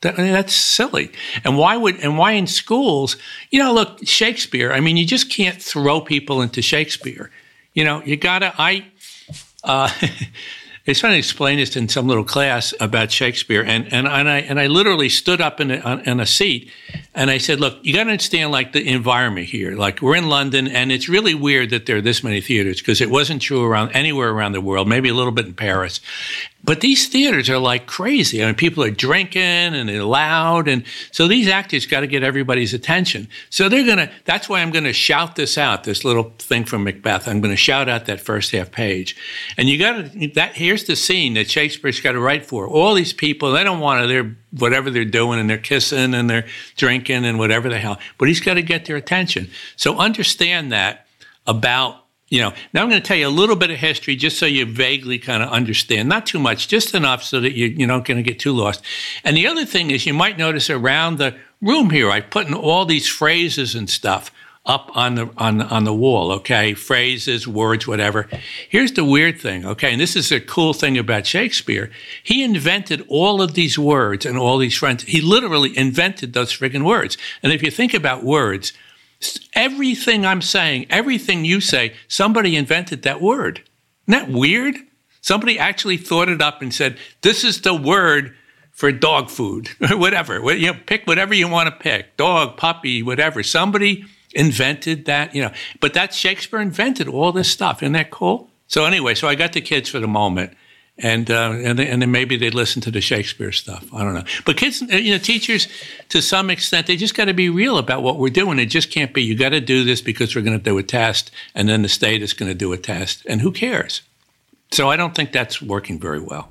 [0.04, 1.10] That, I mean, that's silly.
[1.44, 3.16] And why would and why in schools?
[3.50, 4.70] You know, look, Shakespeare.
[4.70, 7.30] I mean, you just can't throw people into Shakespeare.
[7.72, 8.54] You know, you gotta.
[8.56, 8.86] I.
[9.64, 9.90] Uh,
[10.86, 14.28] I was trying to explain this in some little class about Shakespeare, and, and, and
[14.28, 16.70] I and I literally stood up in a, in a seat,
[17.14, 19.74] and I said, "Look, you got to understand like the environment here.
[19.76, 23.00] Like we're in London, and it's really weird that there are this many theaters because
[23.00, 24.86] it wasn't true around anywhere around the world.
[24.86, 26.02] Maybe a little bit in Paris,
[26.64, 28.42] but these theaters are like crazy.
[28.42, 30.66] I mean, people are drinking and they're loud.
[30.66, 33.28] And so these actors got to get everybody's attention.
[33.50, 36.64] So they're going to, that's why I'm going to shout this out, this little thing
[36.64, 37.28] from Macbeth.
[37.28, 39.14] I'm going to shout out that first half page.
[39.58, 42.66] And you got to, that, here's the scene that Shakespeare's got to write for.
[42.66, 46.30] All these people, they don't want to, they're, whatever they're doing and they're kissing and
[46.30, 46.46] they're
[46.76, 49.50] drinking and whatever the hell, but he's got to get their attention.
[49.76, 51.06] So understand that
[51.46, 54.38] about you know, now I'm going to tell you a little bit of history just
[54.38, 56.08] so you vaguely kind of understand.
[56.08, 58.82] Not too much, just enough so that you, you're not going to get too lost.
[59.24, 62.54] And the other thing is, you might notice around the room here, I put in
[62.54, 64.30] all these phrases and stuff
[64.66, 66.32] up on the on on the wall.
[66.32, 68.28] Okay, phrases, words, whatever.
[68.68, 69.66] Here's the weird thing.
[69.66, 71.90] Okay, and this is a cool thing about Shakespeare.
[72.22, 75.02] He invented all of these words and all these friends.
[75.02, 77.18] He literally invented those friggin' words.
[77.42, 78.72] And if you think about words
[79.54, 83.62] Everything I'm saying, everything you say, somebody invented that word.
[84.06, 84.76] Isn't that weird?
[85.20, 88.34] Somebody actually thought it up and said, this is the word
[88.72, 90.52] for dog food, or whatever.
[90.52, 93.42] You know, pick whatever you want to pick, dog, puppy, whatever.
[93.42, 95.52] Somebody invented that, you know.
[95.80, 97.82] But that Shakespeare invented all this stuff.
[97.82, 98.50] Isn't that cool?
[98.66, 100.54] So anyway, so I got the kids for the moment
[100.98, 103.92] and uh, and, and then maybe they listen to the Shakespeare stuff.
[103.92, 104.24] I don't know.
[104.44, 105.68] But kids, uh, you know, teachers
[106.10, 108.58] to some extent, they just got to be real about what we're doing.
[108.58, 110.82] It just can't be you got to do this because we're going to do a
[110.82, 114.02] test, and then the state is going to do a test, and who cares?
[114.70, 116.48] So I don't think that's working very well.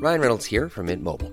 [0.00, 1.32] Ryan Reynolds here from Mint Mobile.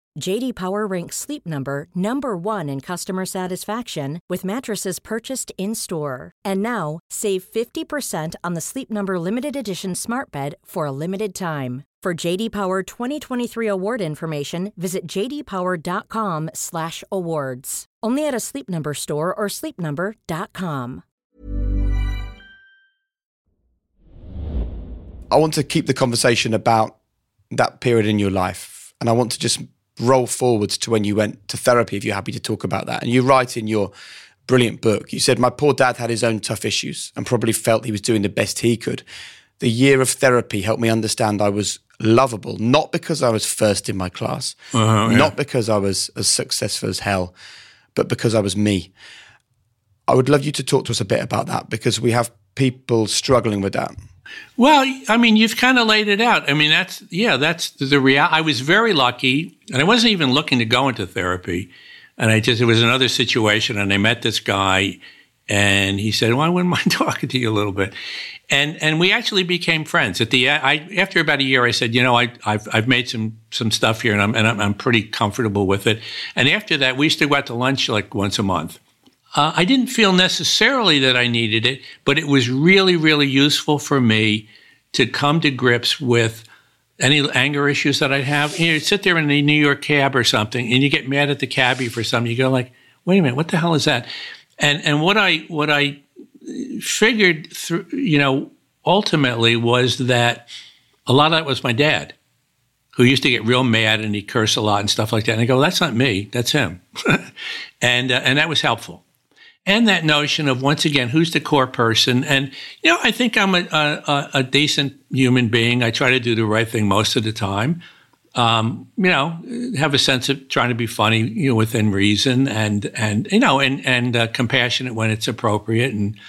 [0.19, 6.33] JD Power ranks Sleep Number number 1 in customer satisfaction with mattresses purchased in-store.
[6.43, 11.33] And now, save 50% on the Sleep Number limited edition Smart Bed for a limited
[11.33, 11.85] time.
[12.03, 17.85] For JD Power 2023 award information, visit jdpower.com/awards.
[18.03, 21.03] Only at a Sleep Number store or sleepnumber.com.
[25.31, 26.97] I want to keep the conversation about
[27.51, 29.61] that period in your life, and I want to just
[29.99, 33.03] roll forwards to when you went to therapy, if you're happy to talk about that.
[33.03, 33.91] And you write in your
[34.47, 37.85] brilliant book, you said, My poor dad had his own tough issues and probably felt
[37.85, 39.03] he was doing the best he could.
[39.59, 43.89] The year of therapy helped me understand I was lovable, not because I was first
[43.89, 45.17] in my class, Uh-huh, yeah.
[45.17, 47.35] not because I was as successful as hell,
[47.93, 48.91] but because I was me.
[50.07, 52.31] I would love you to talk to us a bit about that because we have
[52.55, 53.91] people struggling with that.
[54.57, 56.49] Well, I mean, you've kind of laid it out.
[56.49, 58.27] I mean, that's yeah, that's the real.
[58.29, 61.71] I was very lucky, and I wasn't even looking to go into therapy.
[62.17, 64.99] And I just it was another situation, and I met this guy,
[65.49, 67.93] and he said, "Well, I wouldn't mind talking to you a little bit,"
[68.49, 70.21] and and we actually became friends.
[70.21, 73.09] At the I after about a year, I said, "You know, I I've I've made
[73.09, 75.99] some some stuff here, and I'm and I'm, I'm pretty comfortable with it."
[76.35, 78.79] And after that, we used to go out to lunch like once a month.
[79.35, 83.79] Uh, I didn't feel necessarily that I needed it, but it was really, really useful
[83.79, 84.49] for me
[84.93, 86.43] to come to grips with
[86.99, 88.59] any anger issues that I'd have.
[88.59, 91.29] You know, sit there in a New York cab or something, and you get mad
[91.29, 92.29] at the cabbie for something.
[92.29, 92.73] You go like,
[93.05, 94.07] "Wait a minute, what the hell is that?"
[94.59, 96.01] And and what I what I
[96.81, 98.51] figured through, you know,
[98.85, 100.49] ultimately was that
[101.07, 102.13] a lot of that was my dad
[102.95, 105.33] who used to get real mad and he cursed a lot and stuff like that.
[105.33, 106.81] And I go, that's not me, that's him.
[107.81, 109.03] and, uh, and that was helpful.
[109.65, 112.23] And that notion of, once again, who's the core person?
[112.23, 115.83] And, you know, I think I'm a, a, a decent human being.
[115.83, 117.81] I try to do the right thing most of the time.
[118.33, 119.37] Um, you know,
[119.77, 123.39] have a sense of trying to be funny, you know, within reason and, and, you
[123.39, 125.93] know, and, and uh, compassionate when it's appropriate.
[125.93, 126.21] And, you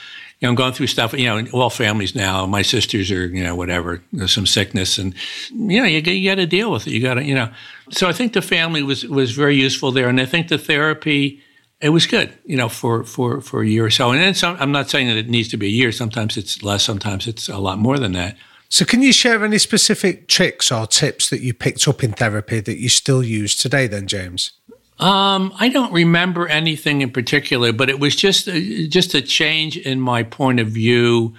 [0.42, 3.54] know, I'm going through stuff, you know, all families now, my sisters are, you know,
[3.54, 5.14] whatever, there's some sickness and,
[5.52, 6.90] you know, you, you got to deal with it.
[6.90, 7.50] You got to, you know,
[7.90, 10.08] so I think the family was, was very useful there.
[10.08, 11.40] And I think the therapy,
[11.82, 14.12] it was good, you know, for, for, for a year or so.
[14.12, 15.90] And then some, I'm not saying that it needs to be a year.
[15.90, 18.36] Sometimes it's less, sometimes it's a lot more than that.
[18.68, 22.60] So, can you share any specific tricks or tips that you picked up in therapy
[22.60, 24.52] that you still use today, then, James?
[24.98, 29.76] Um, I don't remember anything in particular, but it was just a, just a change
[29.76, 31.34] in my point of view,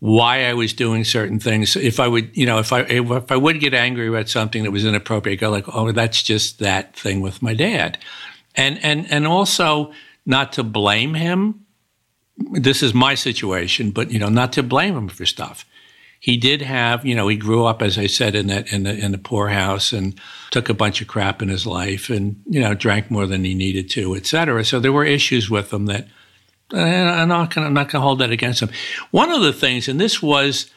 [0.00, 1.76] why I was doing certain things.
[1.76, 4.70] If I would, you know, if I if I would get angry about something that
[4.70, 7.98] was inappropriate, I'd go like, oh, that's just that thing with my dad,
[8.54, 9.92] and and and also
[10.26, 11.64] not to blame him.
[12.52, 15.64] This is my situation, but you know, not to blame him for stuff
[16.20, 18.96] he did have, you know, he grew up, as I said, in that in the
[18.96, 20.18] in the poorhouse and
[20.50, 23.54] took a bunch of crap in his life, and you know, drank more than he
[23.54, 24.64] needed to, et cetera.
[24.64, 26.08] So there were issues with him that,
[26.72, 28.70] and I'm not gonna I'm not gonna hold that against him.
[29.12, 30.70] One of the things, and this was,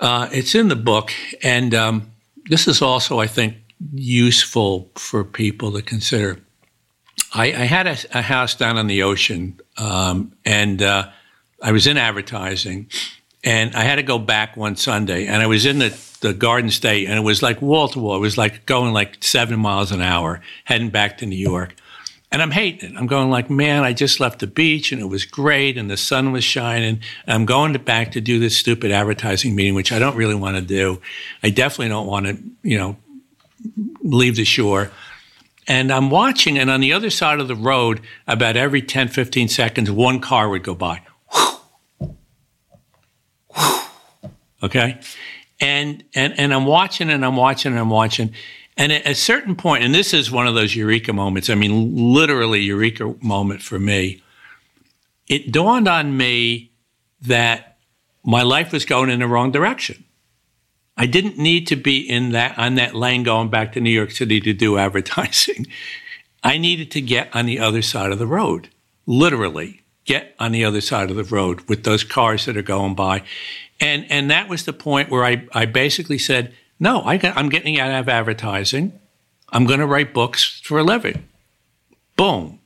[0.00, 2.12] uh, it's in the book, and um,
[2.48, 3.56] this is also, I think,
[3.92, 6.38] useful for people to consider.
[7.32, 11.10] I, I had a, a, house down on the ocean, um, and uh,
[11.62, 12.88] I was in advertising
[13.42, 16.70] and I had to go back one Sunday, and I was in the, the Garden
[16.70, 18.16] State, and it was like wall to wall.
[18.16, 21.74] It was like going like seven miles an hour, heading back to New York.
[22.32, 22.96] And I'm hating it.
[22.96, 25.96] I'm going like, man, I just left the beach and it was great and the
[25.96, 27.00] sun was shining.
[27.26, 30.56] I'm going to back to do this stupid advertising meeting, which I don't really want
[30.56, 31.02] to do.
[31.42, 32.96] I definitely don't want to, you know,
[34.02, 34.92] leave the shore.
[35.70, 39.46] And I'm watching, and on the other side of the road, about every 10, 15
[39.46, 41.00] seconds, one car would go by.
[44.62, 45.00] Okay.
[45.58, 48.34] And, and, and I'm watching and I'm watching and I'm watching.
[48.76, 52.12] And at a certain point, and this is one of those eureka moments, I mean,
[52.12, 54.22] literally eureka moment for me,
[55.28, 56.72] it dawned on me
[57.22, 57.78] that
[58.22, 60.04] my life was going in the wrong direction.
[61.00, 64.10] I didn't need to be in that on that lane going back to New York
[64.10, 65.66] City to do advertising.
[66.44, 68.68] I needed to get on the other side of the road,
[69.06, 72.94] literally get on the other side of the road with those cars that are going
[72.94, 73.22] by.
[73.80, 77.80] And, and that was the point where I, I basically said, no, I, am getting
[77.80, 78.92] out of advertising.
[79.54, 81.26] I'm going to write books for a living.
[82.16, 82.60] Boom.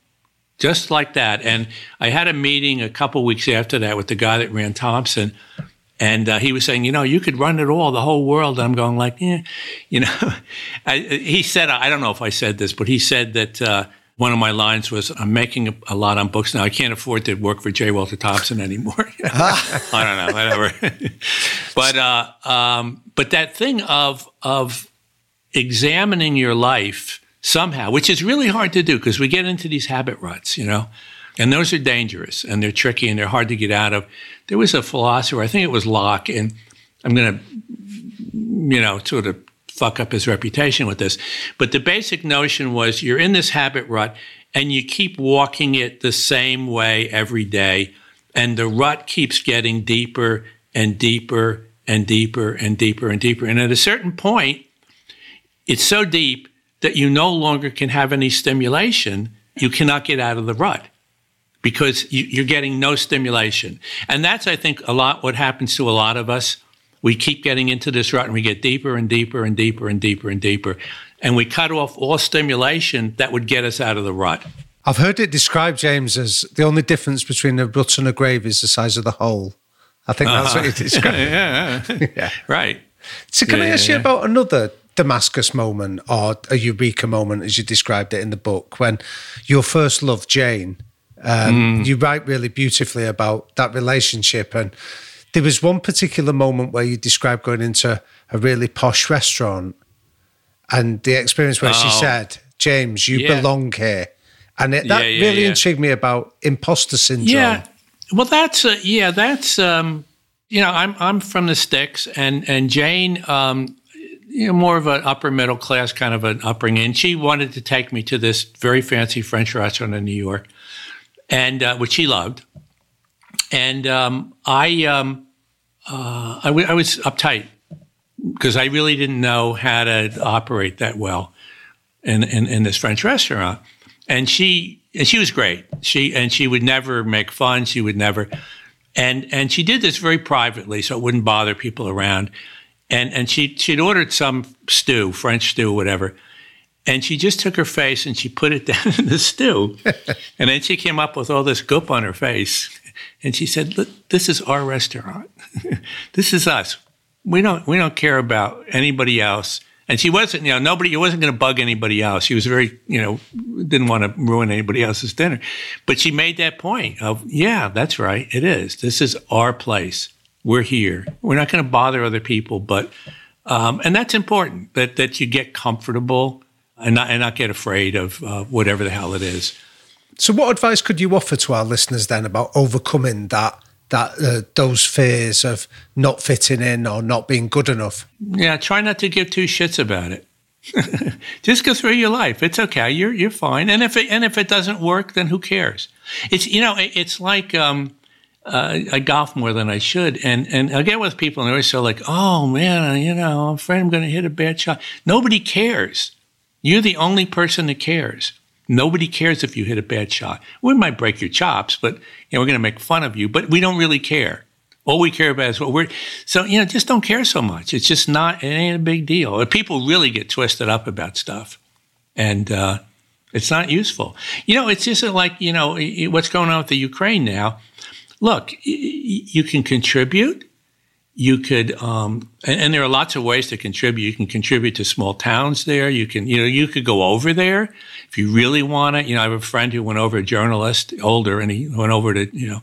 [0.57, 1.41] Just like that.
[1.41, 1.69] And
[2.01, 5.33] I had a meeting a couple weeks after that with the guy that ran Thompson.
[5.99, 8.59] And uh, he was saying, you know, you could run it all, the whole world.
[8.59, 9.43] And I'm going like, yeah,
[9.89, 10.17] you know.
[10.85, 13.85] I, he said, I don't know if I said this, but he said that uh,
[14.17, 16.63] one of my lines was, "I'm making a, a, lot on books now.
[16.63, 17.91] I can't afford to work for J.
[17.91, 18.93] Walter Thompson anymore."
[19.23, 20.95] I don't know, whatever.
[21.75, 24.89] but uh, um, but that thing of of
[25.53, 29.87] examining your life somehow, which is really hard to do because we get into these
[29.87, 30.87] habit ruts, you know,
[31.37, 34.05] and those are dangerous and they're tricky and they're hard to get out of.
[34.47, 36.53] There was a philosopher, I think it was Locke, and
[37.03, 37.43] I'm going to,
[38.33, 39.37] you know, sort of
[39.67, 41.17] fuck up his reputation with this.
[41.57, 44.15] But the basic notion was you're in this habit rut
[44.53, 47.93] and you keep walking it the same way every day.
[48.33, 53.45] And the rut keeps getting deeper and deeper and deeper and deeper and deeper.
[53.45, 54.65] And at a certain point,
[55.67, 56.47] it's so deep
[56.81, 59.35] that you no longer can have any stimulation.
[59.57, 60.85] You cannot get out of the rut
[61.65, 63.79] because you, are getting no stimulation.
[64.07, 66.57] And that's, I think, a lot what happens to a lot of us.
[67.01, 69.99] We keep getting into this rut and we get deeper and deeper and deeper and
[69.99, 70.77] deeper and deeper.
[71.23, 74.45] And we cut off all stimulation that would get us out of the rut.
[74.85, 78.45] I've heard it described, James, as the only difference between a rut and a grave
[78.45, 79.55] is the size of the hole.
[80.07, 80.59] I think that's uh-huh.
[80.59, 81.17] what you described.
[81.17, 82.07] yeah, yeah.
[82.15, 82.29] yeah.
[82.47, 82.79] Right.
[83.31, 87.57] So, can yeah, I ask you about another Damascus moment or a eureka moment, as
[87.57, 88.99] you described it in the book, when
[89.45, 90.77] your first love, Jane,
[91.25, 91.85] um, mm.
[91.85, 94.55] you write really beautifully about that relationship.
[94.55, 94.73] And
[95.33, 98.01] there was one particular moment where you described going into
[98.31, 99.75] a really posh restaurant
[100.71, 101.73] and the experience where oh.
[101.73, 103.35] she said, James, you yeah.
[103.35, 104.07] belong here.
[104.57, 107.27] And it, that yeah, yeah, really intrigued me about imposter syndrome.
[107.27, 107.65] Yeah.
[108.13, 110.05] Well, that's, uh, yeah, that's, um,
[110.47, 113.75] you know, I'm, I'm from the sticks and, and Jane, um,
[114.27, 116.85] you know, more of an upper middle class kind of an upbringing.
[116.85, 120.47] And she wanted to take me to this very fancy French restaurant in New York,
[121.29, 122.43] and uh, which she loved.
[123.51, 125.27] And um, I, um,
[125.89, 127.45] uh, I, w- I was uptight
[128.33, 131.33] because I really didn't know how to operate that well
[132.03, 133.59] in, in, in this French restaurant.
[134.07, 135.65] And she and she was great.
[135.81, 137.65] She and she would never make fun.
[137.65, 138.29] She would never,
[138.95, 142.31] and and she did this very privately, so it wouldn't bother people around.
[142.89, 146.15] And and she she'd ordered some stew, French stew, whatever.
[146.87, 149.77] And she just took her face and she put it down in the stew.
[150.37, 152.69] and then she came up with all this goop on her face.
[153.23, 155.29] And she said, Look, This is our restaurant.
[156.13, 156.77] this is us
[157.25, 159.59] we don't we don't care about anybody else.
[159.87, 160.91] And she wasn't, you know, nobody.
[160.91, 162.23] She wasn't going to bug anybody else.
[162.23, 163.19] She was very, you know,
[163.67, 165.39] didn't want to ruin anybody else's dinner.
[165.85, 168.27] But she made that point of, yeah, that's right.
[168.31, 168.77] It is.
[168.77, 170.09] This is our place.
[170.43, 171.05] We're here.
[171.21, 172.91] We're not going to bother other people, but,
[173.45, 176.43] um, and that's important that that you get comfortable
[176.77, 179.57] and not and not get afraid of uh, whatever the hell it is.
[180.17, 183.59] So, what advice could you offer to our listeners then about overcoming that
[183.89, 188.07] that uh, those fears of not fitting in or not being good enough.
[188.19, 190.27] Yeah, try not to give two shits about it.
[191.43, 192.41] Just go through your life.
[192.41, 192.89] It's okay.
[192.89, 193.69] You're you're fine.
[193.69, 195.89] And if it and if it doesn't work, then who cares?
[196.31, 197.95] It's you know it's like um,
[198.45, 201.53] uh, I golf more than I should, and and I get with people and they're
[201.53, 204.59] always so like, oh man, you know, I'm afraid I'm going to hit a bad
[204.59, 204.81] shot.
[205.05, 206.14] Nobody cares.
[206.65, 208.33] You're the only person that cares.
[208.67, 210.41] Nobody cares if you hit a bad shot.
[210.63, 211.99] We might break your chops, but you
[212.33, 214.45] know, we're going to make fun of you, but we don't really care.
[214.83, 215.89] All we care about is what we're,
[216.25, 217.71] so, you know, just don't care so much.
[217.71, 219.45] It's just not, it ain't a big deal.
[219.45, 221.59] People really get twisted up about stuff
[222.15, 222.79] and, uh,
[223.31, 224.15] it's not useful.
[224.47, 225.77] You know, it's just like, you know,
[226.09, 227.59] what's going on with the Ukraine now.
[228.21, 230.49] Look, you can contribute
[231.15, 234.05] you could um, and, and, there are lots of ways to contribute.
[234.05, 235.89] You can contribute to small towns there.
[235.89, 237.73] You can you know you could go over there
[238.09, 240.23] if you really want to you know i have a friend who went over a
[240.23, 242.61] journalist older and he went over to you know.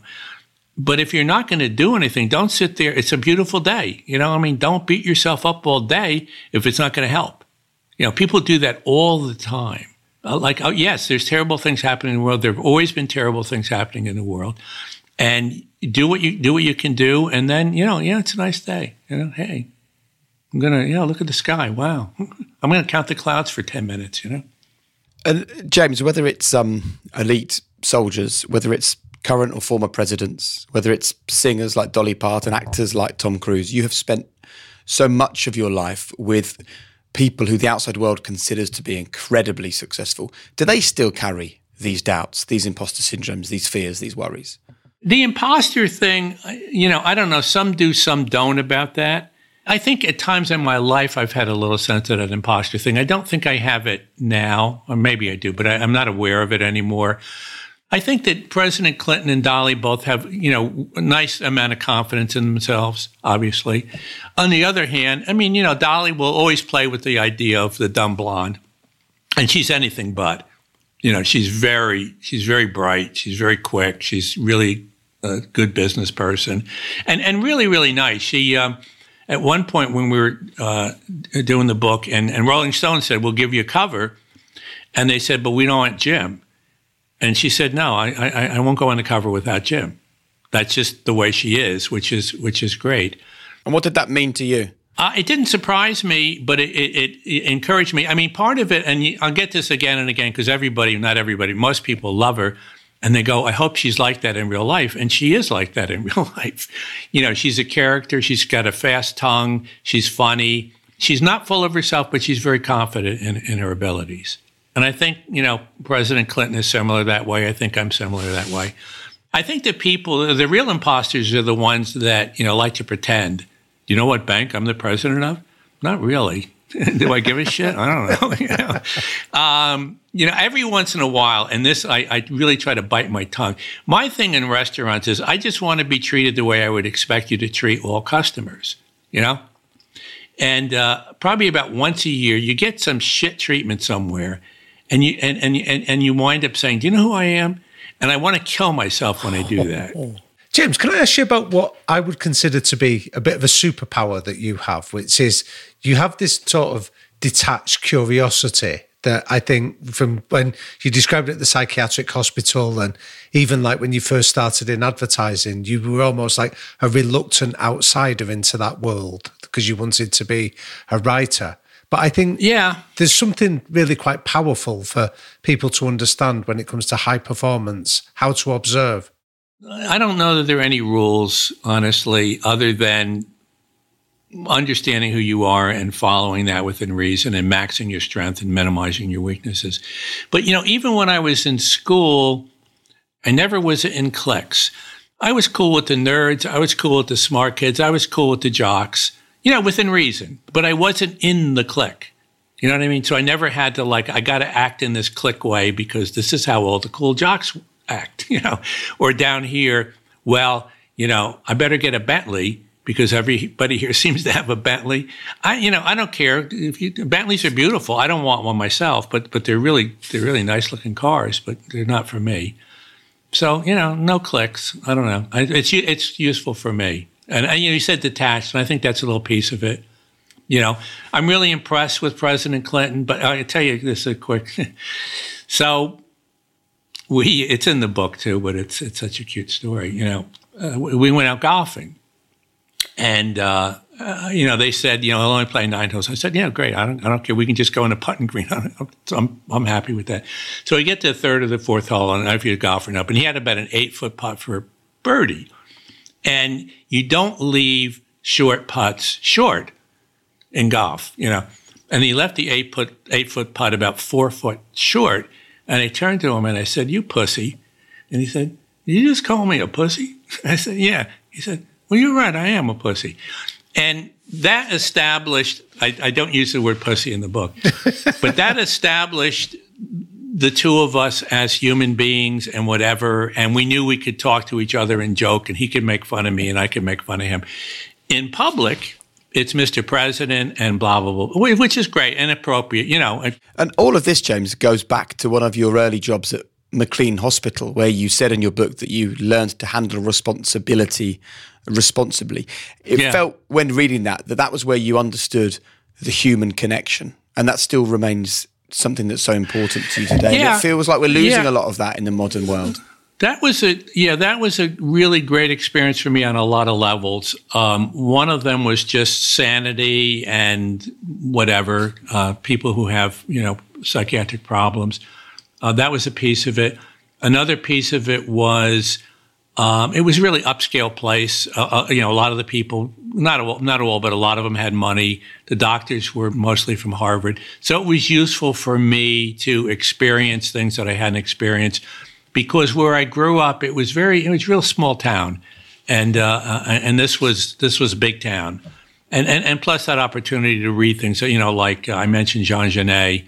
[0.77, 2.93] But if you're not going to do anything don't sit there.
[2.93, 4.57] It's a beautiful day you know i mean?
[4.57, 7.43] Don't beat yourself up all day if it's not going to help.
[7.97, 9.87] You know people do that all the time.
[10.23, 12.43] Uh, like oh, yes there's terrible things happening in the world.
[12.43, 14.59] There have always been terrible things happening in the world
[15.19, 18.33] and do what you do what you can do, and then you know, yeah, it's
[18.33, 18.95] a nice day.
[19.07, 19.67] You know, hey,
[20.53, 21.69] I'm gonna, know, look at the sky.
[21.69, 24.23] Wow, I'm gonna count the clouds for ten minutes.
[24.23, 24.43] You know.
[25.25, 31.15] And James, whether it's um, elite soldiers, whether it's current or former presidents, whether it's
[31.29, 34.27] singers like Dolly Parton, actors like Tom Cruise, you have spent
[34.85, 36.61] so much of your life with
[37.13, 40.33] people who the outside world considers to be incredibly successful.
[40.55, 44.59] Do they still carry these doubts, these imposter syndromes, these fears, these worries?
[45.03, 46.37] The imposter thing,
[46.71, 47.41] you know, I don't know.
[47.41, 49.33] Some do, some don't about that.
[49.65, 52.77] I think at times in my life I've had a little sense of that imposter
[52.77, 52.97] thing.
[52.97, 56.07] I don't think I have it now, or maybe I do, but I, am not
[56.07, 57.19] aware of it anymore.
[57.91, 61.79] I think that President Clinton and Dolly both have, you know, a nice amount of
[61.79, 63.87] confidence in themselves, obviously.
[64.37, 67.61] On the other hand, I mean, you know, Dolly will always play with the idea
[67.61, 68.59] of the dumb blonde,
[69.37, 70.47] and she's anything but.
[71.01, 73.15] You know, she's very, she's very bright.
[73.15, 74.01] She's very quick.
[74.01, 74.87] She's really
[75.23, 76.65] a good business person,
[77.05, 78.21] and and really really nice.
[78.21, 78.77] She um,
[79.27, 80.91] at one point when we were uh,
[81.43, 84.17] doing the book, and and Rolling Stone said we'll give you a cover,
[84.93, 86.41] And they said, but we don't want Jim.
[87.19, 89.99] And she said, no, I, I, I won't go on the cover without Jim.
[90.51, 93.19] That's just the way she is, which is which is great.
[93.65, 94.69] And what did that mean to you?
[94.97, 98.05] Uh, it didn't surprise me, but it, it, it, encouraged me.
[98.05, 101.17] I mean, part of it, and I'll get this again and again because everybody, not
[101.17, 102.55] everybody, most people love her.
[103.03, 104.95] And they go, I hope she's like that in real life.
[104.95, 106.69] And she is like that in real life.
[107.11, 108.21] You know, she's a character.
[108.21, 109.67] She's got a fast tongue.
[109.83, 110.73] She's funny.
[110.97, 114.37] She's not full of herself, but she's very confident in, in her abilities.
[114.75, 117.47] And I think, you know, President Clinton is similar that way.
[117.47, 118.73] I think I'm similar that way.
[119.33, 122.83] I think the people, the real imposters are the ones that, you know, like to
[122.83, 123.39] pretend.
[123.39, 125.39] Do you know what bank I'm the president of?
[125.81, 126.52] Not really.
[126.97, 127.75] Do I give a shit?
[127.75, 128.35] I don't know.
[128.39, 129.39] you, know?
[129.39, 132.81] Um, you know, every once in a while, and this, I, I, really try to
[132.81, 133.55] bite my tongue.
[133.85, 136.85] My thing in restaurants is I just want to be treated the way I would
[136.85, 138.75] expect you to treat all customers,
[139.11, 139.39] you know?
[140.39, 144.41] And uh, probably about once a year, you get some shit treatment somewhere,
[144.89, 147.25] and you and, and and and you wind up saying, "Do you know who I
[147.25, 147.63] am?"
[148.01, 149.95] And I want to kill myself when I do that.
[150.53, 153.43] James, can I ask you about what I would consider to be a bit of
[153.43, 155.43] a superpower that you have, which is
[155.81, 161.33] you have this sort of detached curiosity that I think from when you described it
[161.33, 162.95] at the psychiatric hospital and
[163.31, 168.31] even like when you first started in advertising, you were almost like a reluctant outsider
[168.31, 170.53] into that world because you wanted to be
[170.91, 171.57] a writer.
[171.89, 175.09] But I think yeah, there's something really quite powerful for
[175.41, 179.09] people to understand when it comes to high performance, how to observe.
[179.69, 183.25] I don't know that there are any rules, honestly, other than
[184.47, 189.09] understanding who you are and following that within reason and maxing your strength and minimizing
[189.09, 189.79] your weaknesses.
[190.31, 192.47] But, you know, even when I was in school,
[193.23, 194.71] I never was in cliques.
[195.21, 196.45] I was cool with the nerds.
[196.45, 197.79] I was cool with the smart kids.
[197.79, 199.11] I was cool with the jocks
[199.43, 202.13] you know, within reason, but I wasn't in the clique.
[202.59, 203.03] You know what I mean?
[203.03, 206.13] So I never had to like, I got to act in this clique way because
[206.13, 207.55] this is how all the cool jocks
[207.87, 208.59] act, you know,
[208.99, 209.93] or down here,
[210.25, 214.55] well, you know, I better get a Bentley because everybody here seems to have a
[214.55, 215.09] Bentley.
[215.43, 217.95] I, you know, I don't care if you, Bentleys are beautiful.
[217.95, 221.57] I don't want one myself, but, but they're really, they're really nice looking cars, but
[221.69, 222.55] they're not for me.
[223.31, 224.77] So, you know, no clicks.
[224.85, 225.25] I don't know.
[225.31, 227.07] I, it's, it's useful for me.
[227.27, 229.63] And, and you, know, you said detached, and I think that's a little piece of
[229.63, 229.83] it.
[230.47, 230.77] You know,
[231.13, 234.53] I'm really impressed with President Clinton, but I'll tell you this a quick.
[235.47, 235.99] so
[237.09, 239.89] we, it's in the book too, but it's it's such a cute story.
[239.89, 240.25] You know,
[240.59, 241.95] uh, we went out golfing,
[242.97, 246.09] and uh, uh, you know they said, you know, I'll only play nine holes.
[246.09, 246.75] I said, yeah, great.
[246.75, 247.35] I don't I don't care.
[247.35, 248.47] We can just go in a putting green.
[249.11, 250.25] I'm I'm happy with that.
[250.65, 253.09] So we get to the third or the fourth hole, and I feel golfing up,
[253.09, 254.67] and he had about an eight foot putt for
[255.03, 255.49] birdie.
[256.25, 259.71] And you don't leave short putts short
[260.51, 261.45] in golf, you know.
[261.91, 265.29] And he left the eight foot eight foot putt about four foot short.
[265.67, 267.57] And I turned to him and I said, "You pussy,"
[268.11, 271.65] and he said, "Did you just call me a pussy?" I said, "Yeah." He said,
[271.89, 272.35] "Well, you're right.
[272.35, 273.17] I am a pussy."
[273.75, 275.61] And that established.
[275.81, 277.53] I, I don't use the word pussy in the book,
[278.21, 279.55] but that established
[280.33, 284.47] the two of us as human beings and whatever, and we knew we could talk
[284.47, 286.83] to each other and joke, and he could make fun of me and I could
[286.83, 287.43] make fun of him.
[288.09, 288.97] In public,
[289.33, 289.85] it's Mr.
[289.85, 293.23] President and blah, blah, blah, which is great and appropriate, you know.
[293.57, 297.17] And all of this, James, goes back to one of your early jobs at McLean
[297.17, 301.19] Hospital, where you said in your book that you learned to handle responsibility
[301.67, 302.47] responsibly.
[302.83, 303.11] It yeah.
[303.11, 305.59] felt when reading that that that was where you understood
[306.01, 310.39] the human connection, and that still remains something that's so important to you today.
[310.39, 310.57] Yeah.
[310.57, 311.49] It feels like we're losing yeah.
[311.49, 312.77] a lot of that in the modern world.
[313.19, 316.67] That was a yeah, that was a really great experience for me on a lot
[316.67, 317.35] of levels.
[317.53, 320.83] Um, one of them was just sanity and
[321.21, 324.99] whatever uh, people who have you know psychiatric problems.
[325.61, 326.77] Uh, that was a piece of it.
[327.21, 328.97] Another piece of it was
[329.55, 331.47] um, it was really upscale place.
[331.55, 334.17] Uh, uh, you know, a lot of the people, not all, not all, but a
[334.17, 335.21] lot of them had money.
[335.45, 340.75] The doctors were mostly from Harvard, so it was useful for me to experience things
[340.77, 341.83] that I hadn't experienced.
[342.33, 345.41] Because where I grew up, it was very, it was real small town,
[345.87, 348.61] and uh, uh, and this was this was a big town,
[349.11, 351.21] and, and and plus that opportunity to read things.
[351.21, 353.25] You know, like I mentioned Jean Genet,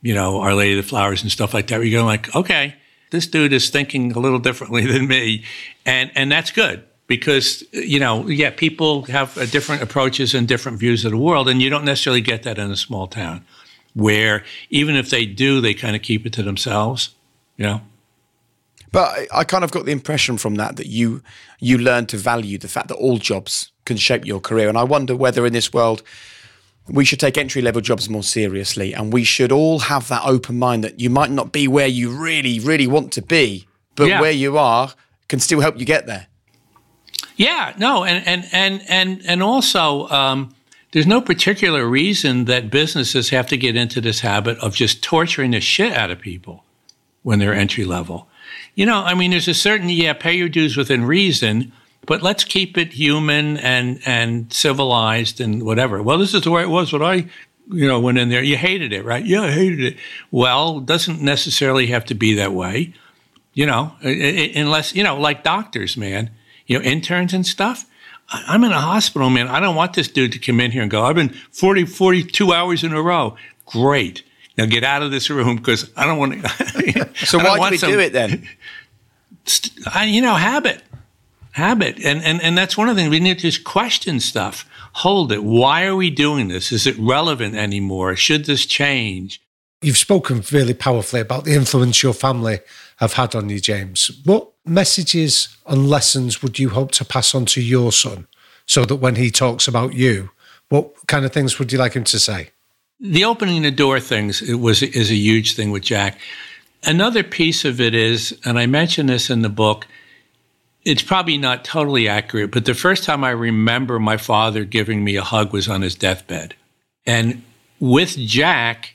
[0.00, 1.76] you know, Our Lady of the Flowers and stuff like that.
[1.76, 2.74] Where you go like, okay
[3.10, 5.44] this dude is thinking a little differently than me,
[5.86, 11.04] and and that's good because you know yeah people have different approaches and different views
[11.04, 13.44] of the world, and you don't necessarily get that in a small town
[13.94, 17.14] where even if they do, they kind of keep it to themselves,
[17.56, 17.80] you know.
[18.92, 21.22] But I, I kind of got the impression from that that you
[21.60, 24.84] you learn to value the fact that all jobs can shape your career, and I
[24.84, 26.02] wonder whether in this world
[26.90, 30.58] we should take entry level jobs more seriously and we should all have that open
[30.58, 34.22] mind that you might not be where you really, really want to be, but Yeah.
[34.22, 34.94] where you are
[35.28, 36.28] can still help you get there.
[37.36, 40.54] Yeah, no, and and and and and also, um,
[40.92, 45.50] there's no particular reason that businesses have to get into this habit of just torturing
[45.52, 46.64] the shit out of people
[47.22, 48.28] when they're entry level.
[48.78, 51.72] You know, I mean, there's a certain yeah, pay your dues within reason,
[52.06, 56.02] but let's keep it human and and civilized and whatever.
[56.02, 57.26] Well, this is the way it was when I,
[57.70, 58.42] you know, went in there.
[58.42, 59.24] You hated it, right?
[59.24, 59.96] Yeah, I hated it.
[60.30, 62.94] Well, it doesn't necessarily have to be that way
[63.58, 66.30] you know, unless, you know, like doctors, man,
[66.68, 67.86] you know, interns and stuff.
[68.28, 69.48] I'm in a hospital, man.
[69.48, 72.52] I don't want this dude to come in here and go, I've been 40, 42
[72.52, 73.34] hours in a row.
[73.66, 74.22] Great.
[74.56, 77.08] Now get out of this room because I don't want to.
[77.26, 78.48] So why do we do it then?
[79.94, 80.82] I, you know, habit,
[81.52, 84.68] habit, and and and that's one of the things we need to just question stuff.
[84.94, 85.44] Hold it.
[85.44, 86.72] Why are we doing this?
[86.72, 88.16] Is it relevant anymore?
[88.16, 89.40] Should this change?
[89.80, 92.60] You've spoken really powerfully about the influence your family
[92.96, 94.10] have had on you, James.
[94.24, 98.26] What messages and lessons would you hope to pass on to your son
[98.66, 100.30] so that when he talks about you,
[100.68, 102.50] what kind of things would you like him to say?
[103.00, 106.18] the opening the door things it was is a huge thing with Jack.
[106.84, 109.86] Another piece of it is, and I mentioned this in the book.
[110.84, 115.16] It's probably not totally accurate, but the first time I remember my father giving me
[115.16, 116.54] a hug was on his deathbed,
[117.04, 117.42] and
[117.80, 118.94] with Jack,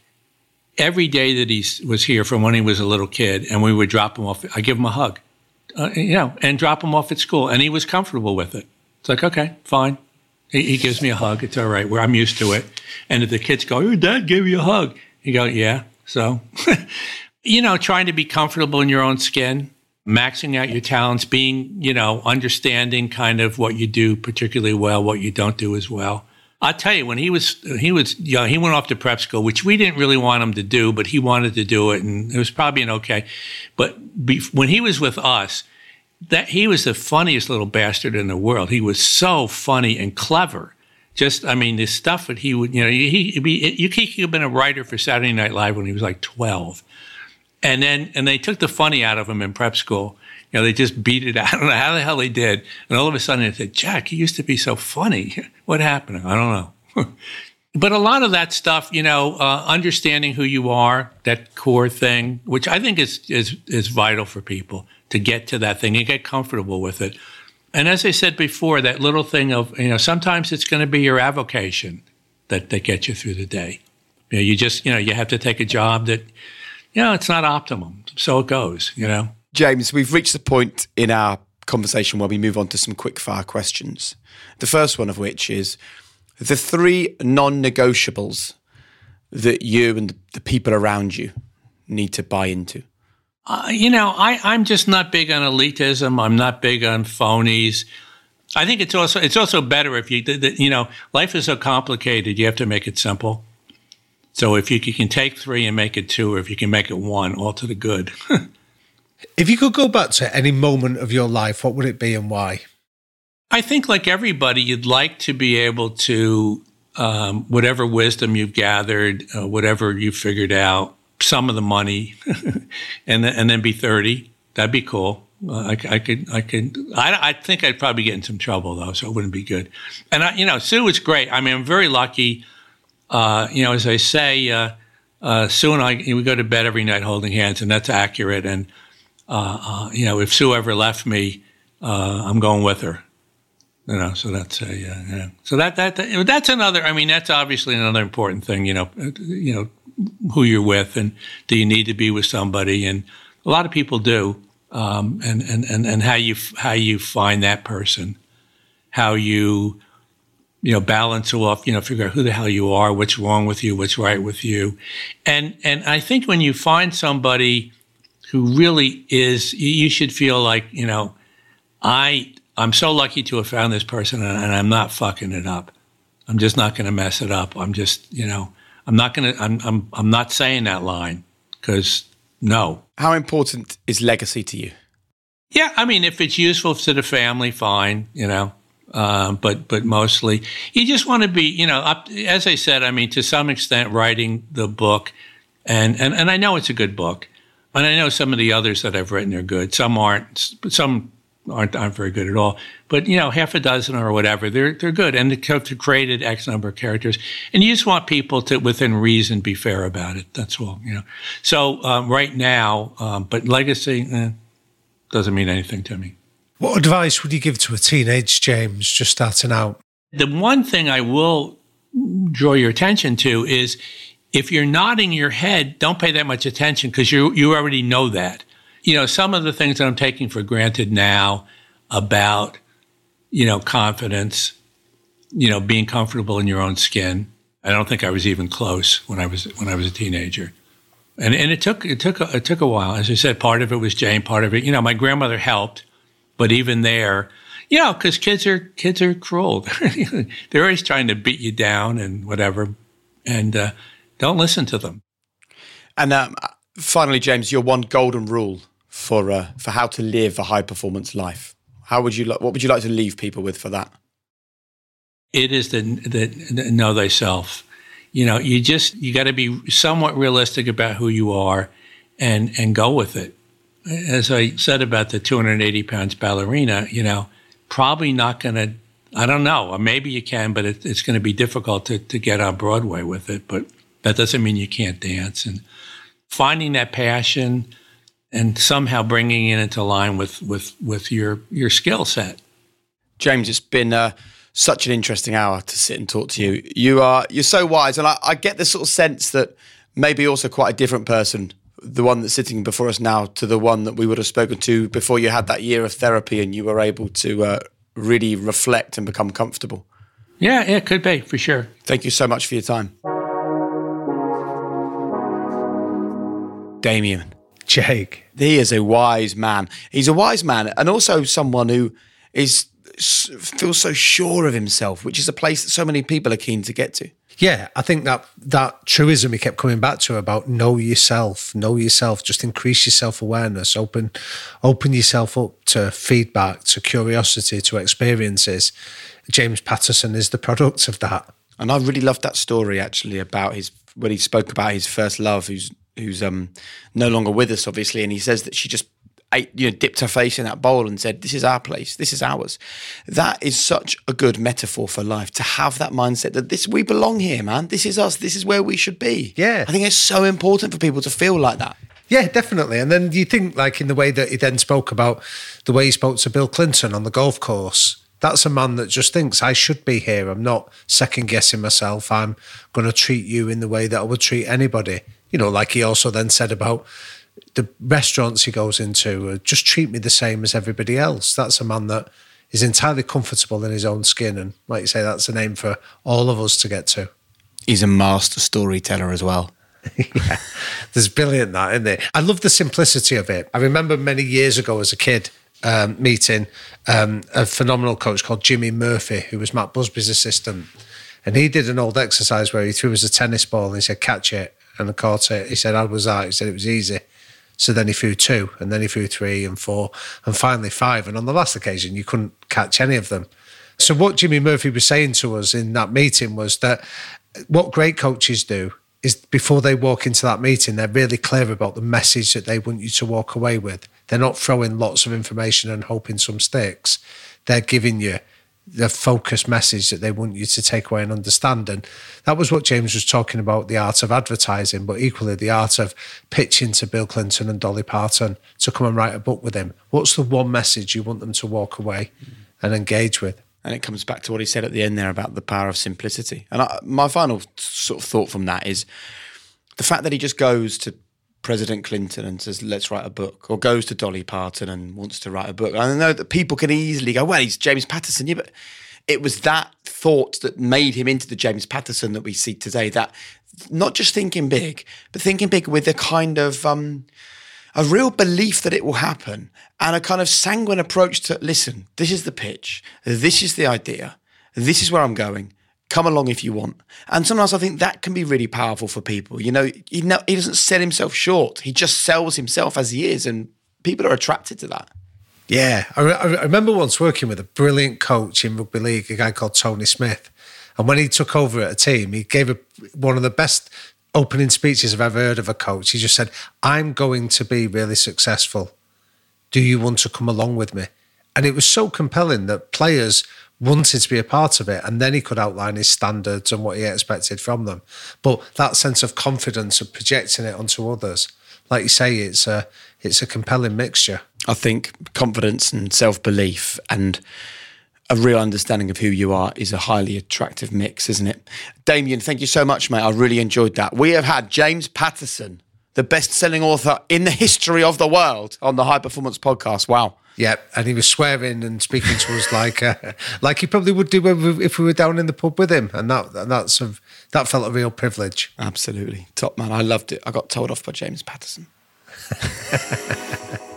[0.77, 3.73] every day that he was here from when he was a little kid, and we
[3.73, 4.45] would drop him off.
[4.55, 5.19] I give him a hug,
[5.77, 8.65] uh, you know, and drop him off at school, and he was comfortable with it.
[9.01, 9.97] It's like okay, fine.
[10.49, 11.43] He, he gives me a hug.
[11.43, 11.88] It's all right.
[11.88, 12.65] Where I'm used to it.
[13.09, 16.41] And if the kids go, "Your dad gave you a hug," you go, "Yeah." So,
[17.43, 19.71] you know, trying to be comfortable in your own skin,
[20.07, 25.03] maxing out your talents, being, you know, understanding kind of what you do particularly well,
[25.03, 26.25] what you don't do as well.
[26.61, 29.43] I'll tell you, when he was he was young, he went off to prep school,
[29.43, 32.31] which we didn't really want him to do, but he wanted to do it, and
[32.31, 33.25] it was probably an okay.
[33.75, 35.65] But be, when he was with us,
[36.29, 38.69] that he was the funniest little bastard in the world.
[38.69, 40.73] He was so funny and clever.
[41.15, 44.21] Just, I mean, the stuff that he would, you know, he, be, you he could
[44.21, 46.81] have been a writer for Saturday Night Live when he was like 12.
[47.64, 50.18] And then, and they took the funny out of him in prep school.
[50.51, 51.53] You know, they just beat it out.
[51.53, 52.64] I don't know how the hell they did.
[52.89, 55.36] And all of a sudden they said, Jack, he used to be so funny.
[55.66, 56.28] What happened?
[56.28, 56.51] I don't
[56.97, 57.14] know.
[57.74, 61.88] but a lot of that stuff, you know, uh, understanding who you are, that core
[61.88, 65.95] thing, which I think is, is, is vital for people to get to that thing
[65.95, 67.18] and get comfortable with it.
[67.74, 70.86] And as I said before, that little thing of, you know, sometimes it's going to
[70.86, 72.03] be your avocation
[72.49, 73.80] that, that gets you through the day.
[74.32, 76.24] You know, you just, you know, you have to take a job that,
[77.01, 78.03] know, it's not optimum.
[78.15, 79.29] So it goes, you know.
[79.53, 83.19] James, we've reached the point in our conversation where we move on to some quick
[83.19, 84.15] fire questions.
[84.59, 85.77] The first one of which is
[86.39, 88.53] the three non negotiables
[89.31, 91.31] that you and the people around you
[91.87, 92.83] need to buy into.
[93.45, 96.21] Uh, you know, I, I'm just not big on elitism.
[96.21, 97.85] I'm not big on phonies.
[98.55, 100.23] I think it's also it's also better if you
[100.57, 102.37] you know life is so complicated.
[102.37, 103.43] You have to make it simple.
[104.34, 106.89] So if you, can take three and make it two, or if you can make
[106.89, 108.11] it one, all to the good.
[109.38, 112.13] If you could go back to any moment of your life, what would it be
[112.13, 112.61] and why?
[113.49, 116.61] I think, like everybody, you'd like to be able to,
[116.97, 122.15] um, whatever wisdom you've gathered, uh, whatever you've figured out, some of the money,
[123.07, 124.31] and then, and then be thirty.
[124.55, 125.25] That'd be cool.
[125.47, 126.77] Uh, I, I could, I could.
[126.95, 129.69] I, I think I'd probably get in some trouble though, so it wouldn't be good.
[130.11, 131.31] And I, you know, Sue was great.
[131.31, 132.45] I mean, I'm very lucky.
[133.10, 134.72] Uh, you know, as I say, uh,
[135.22, 138.45] uh, Sue and I, we go to bed every night holding hands, and that's accurate.
[138.45, 138.68] And
[139.28, 141.43] uh, uh, you know, if Sue ever left me,
[141.82, 143.04] I'm going with her.
[143.88, 145.32] You know, so that's a.
[145.43, 146.82] So that, that that that's another.
[146.84, 148.66] I mean, that's obviously another important thing.
[148.66, 149.70] You know, you know
[150.34, 151.16] who you're with, and
[151.47, 152.86] do you need to be with somebody?
[152.86, 153.04] And
[153.45, 154.41] a lot of people do.
[154.72, 158.18] Um, and, and and and how you how you find that person,
[158.89, 159.80] how you
[160.64, 163.45] you know balance off, you know, figure out who the hell you are, what's wrong
[163.45, 164.78] with you, what's right with you,
[165.26, 167.74] and and I think when you find somebody
[168.32, 171.14] who really is, you should feel like you know,
[171.82, 175.45] I I'm so lucky to have found this person, and, and I'm not fucking it
[175.45, 175.72] up.
[176.30, 177.57] I'm just not going to mess it up.
[177.57, 178.53] I'm just you know,
[178.88, 179.43] I'm not going to.
[179.43, 181.26] I'm I'm I'm not saying that line
[181.59, 182.05] because
[182.41, 182.84] no.
[182.97, 184.72] How important is legacy to you?
[185.51, 188.53] Yeah, I mean, if it's useful to the family, fine, you know.
[188.93, 192.83] Um, but but mostly, you just want to be, you know, up, as I said.
[192.83, 195.11] I mean, to some extent, writing the book,
[195.65, 197.27] and and and I know it's a good book,
[197.73, 199.73] and I know some of the others that I've written are good.
[199.73, 200.55] Some aren't.
[200.69, 201.11] Some
[201.49, 202.57] aren't aren't very good at all.
[202.87, 206.47] But you know, half a dozen or whatever, they're they're good, and they've created X
[206.47, 207.17] number of characters.
[207.51, 210.33] And you just want people to, within reason, be fair about it.
[210.33, 210.79] That's all.
[210.83, 211.03] You know.
[211.41, 214.31] So um, right now, um, but legacy eh,
[215.11, 216.15] doesn't mean anything to me.
[216.64, 219.82] What advice would you give to a teenage James just starting out?
[220.14, 221.57] The one thing I will
[222.32, 223.78] draw your attention to is
[224.32, 228.07] if you're nodding your head, don't pay that much attention because you you already know
[228.09, 228.45] that
[228.84, 231.47] you know, some of the things that I'm taking for granted now
[231.89, 232.59] about,
[233.32, 234.53] you know, confidence,
[235.32, 237.32] you know, being comfortable in your own skin.
[237.64, 240.53] I don't think I was even close when I was when I was a teenager.
[241.18, 242.95] And and it took it took a, it took a while.
[242.95, 245.38] As I said, part of it was Jane, part of it, you know, my grandmother
[245.38, 245.86] helped,
[246.38, 247.29] but even there,
[247.69, 249.67] you know, because kids are kids are cruel.
[250.49, 252.75] They're always trying to beat you down and whatever,
[253.25, 253.71] and uh,
[254.17, 255.01] don't listen to them.
[255.97, 256.36] And um,
[256.77, 258.61] finally, James, your one golden rule
[258.93, 261.55] for uh, for how to live a high performance life?
[261.86, 262.41] How would you like?
[262.41, 263.91] What would you like to leave people with for that?
[265.34, 267.63] It is the, the, the know thyself.
[268.11, 271.71] You know, you just you got to be somewhat realistic about who you are,
[272.19, 273.36] and and go with it.
[273.89, 277.27] As I said about the 280 pounds ballerina, you know,
[277.69, 278.73] probably not going to.
[279.15, 279.69] I don't know.
[279.69, 282.55] Or maybe you can, but it, it's going to be difficult to, to get on
[282.55, 283.47] Broadway with it.
[283.47, 283.65] But
[284.01, 285.45] that doesn't mean you can't dance.
[285.45, 285.61] And
[286.27, 287.67] finding that passion,
[288.34, 292.41] and somehow bringing it into line with with with your your skill set.
[293.19, 294.11] James, it's been uh,
[294.53, 296.63] such an interesting hour to sit and talk to you.
[296.75, 299.55] You are you're so wise, and I, I get this sort of sense that
[299.95, 301.53] maybe also quite a different person,
[301.84, 304.57] the one that's sitting before us now, to the one that we would have spoken
[304.59, 307.59] to before you had that year of therapy and you were able to uh,
[307.95, 309.86] really reflect and become comfortable.
[310.39, 311.67] Yeah, it could be for sure.
[311.84, 312.97] Thank you so much for your time,
[316.81, 317.34] Damian.
[317.65, 318.25] Jake.
[318.38, 319.69] He is a wise man.
[319.89, 321.93] He's a wise man and also someone who
[322.34, 322.67] is
[322.99, 326.61] feels so sure of himself, which is a place that so many people are keen
[326.63, 327.09] to get to.
[327.38, 331.75] Yeah, I think that that truism he kept coming back to about know yourself, know
[331.75, 334.11] yourself, just increase your self awareness, open
[334.61, 338.71] open yourself up to feedback, to curiosity, to experiences.
[339.31, 341.34] James Patterson is the product of that.
[341.59, 345.19] And I really loved that story actually about his when he spoke about his first
[345.19, 346.49] love, who's who's um,
[346.95, 348.86] no longer with us, obviously, and he says that she just
[349.34, 351.95] ate, you know, dipped her face in that bowl and said, "This is our place.
[351.95, 352.59] This is ours."
[353.07, 356.84] That is such a good metaphor for life to have that mindset that this we
[356.84, 357.67] belong here, man.
[357.67, 358.17] This is us.
[358.17, 359.34] This is where we should be.
[359.36, 361.75] Yeah, I think it's so important for people to feel like that.
[362.07, 362.79] Yeah, definitely.
[362.79, 365.23] And then you think, like, in the way that he then spoke about
[365.65, 367.97] the way he spoke to Bill Clinton on the golf course.
[368.19, 370.29] That's a man that just thinks I should be here.
[370.29, 372.09] I'm not second guessing myself.
[372.11, 372.38] I'm
[372.71, 375.01] going to treat you in the way that I would treat anybody
[375.34, 376.86] you know, like he also then said about
[377.56, 381.36] the restaurants he goes into, just treat me the same as everybody else.
[381.36, 382.10] That's a man that
[382.51, 384.38] is entirely comfortable in his own skin.
[384.38, 387.10] And like you say, that's a name for all of us to get to.
[387.66, 389.51] He's a master storyteller as well.
[389.97, 390.38] yeah,
[390.93, 391.99] there's brilliant that, isn't there?
[392.14, 393.49] I love the simplicity of it.
[393.54, 395.30] I remember many years ago as a kid
[395.64, 396.47] um, meeting
[396.88, 400.66] um, a phenomenal coach called Jimmy Murphy, who was Matt Busby's assistant.
[401.26, 403.82] And he did an old exercise where he threw us a tennis ball and he
[403.82, 405.49] said, catch it and I caught it.
[405.49, 406.26] He said, How was that?
[406.26, 406.99] He said it was easy.
[407.58, 409.91] So then he threw two, and then he threw three and four,
[410.26, 411.08] and finally five.
[411.08, 413.28] And on the last occasion, you couldn't catch any of them.
[413.78, 416.84] So what Jimmy Murphy was saying to us in that meeting was that
[417.47, 421.76] what great coaches do is before they walk into that meeting, they're really clear about
[421.76, 423.88] the message that they want you to walk away with.
[424.08, 426.99] They're not throwing lots of information and hoping some sticks.
[427.45, 428.20] They're giving you
[428.66, 431.68] the focused message that they want you to take away and understand.
[431.70, 431.86] And
[432.26, 435.80] that was what James was talking about the art of advertising, but equally the art
[435.80, 435.93] of
[436.30, 439.74] pitching to Bill Clinton and Dolly Parton to come and write a book with him.
[439.89, 442.11] What's the one message you want them to walk away
[442.61, 443.41] and engage with?
[443.66, 445.68] And it comes back to what he said at the end there about the power
[445.68, 446.47] of simplicity.
[446.51, 448.86] And I, my final sort of thought from that is
[449.78, 450.93] the fact that he just goes to
[451.43, 455.19] President Clinton and says, let's write a book, or goes to Dolly Parton and wants
[455.19, 455.75] to write a book.
[455.75, 458.27] I know that people can easily go, well, he's James Patterson.
[458.27, 458.51] Yeah, but
[459.07, 462.89] it was that thought that made him into the James Patterson that we see today.
[462.89, 463.13] That
[463.69, 467.05] not just thinking big, but thinking big with a kind of um,
[467.75, 471.87] a real belief that it will happen and a kind of sanguine approach to listen,
[471.97, 474.17] this is the pitch, this is the idea,
[474.55, 475.53] this is where I'm going
[475.93, 476.75] come along if you want.
[477.09, 479.39] And sometimes I think that can be really powerful for people.
[479.39, 481.59] You know, he, no, he doesn't sell himself short.
[481.59, 483.49] He just sells himself as he is, and
[483.83, 484.89] people are attracted to that.
[485.47, 489.15] Yeah, I, re- I remember once working with a brilliant coach in rugby league, a
[489.15, 490.31] guy called Tony Smith,
[490.79, 492.57] and when he took over at a team, he gave a,
[492.95, 493.69] one of the best
[494.15, 495.91] opening speeches I've ever heard of a coach.
[495.91, 496.31] He just said,
[496.63, 498.71] "I'm going to be really successful.
[499.51, 500.85] Do you want to come along with me?"
[501.35, 503.23] And it was so compelling that players
[503.60, 504.84] wanted to be a part of it.
[504.84, 507.82] And then he could outline his standards and what he expected from them.
[508.22, 511.28] But that sense of confidence of projecting it onto others,
[511.70, 512.68] like you say, it's a
[513.01, 514.22] it's a compelling mixture.
[514.47, 517.20] I think confidence and self belief and
[518.10, 521.49] a real understanding of who you are is a highly attractive mix, isn't it?
[521.86, 523.01] Damian, thank you so much, mate.
[523.01, 523.95] I really enjoyed that.
[523.95, 525.62] We have had James Patterson,
[525.93, 529.88] the best selling author in the history of the world, on the High Performance Podcast.
[529.88, 530.18] Wow.
[530.36, 532.95] Yeah, and he was swearing and speaking to us like uh,
[533.41, 534.25] like he probably would do
[534.61, 536.93] if we were down in the pub with him, and that and that's a,
[537.31, 538.53] that felt a real privilege.
[538.57, 539.71] Absolutely, top man.
[539.71, 540.23] I loved it.
[540.25, 541.67] I got told off by James Patterson.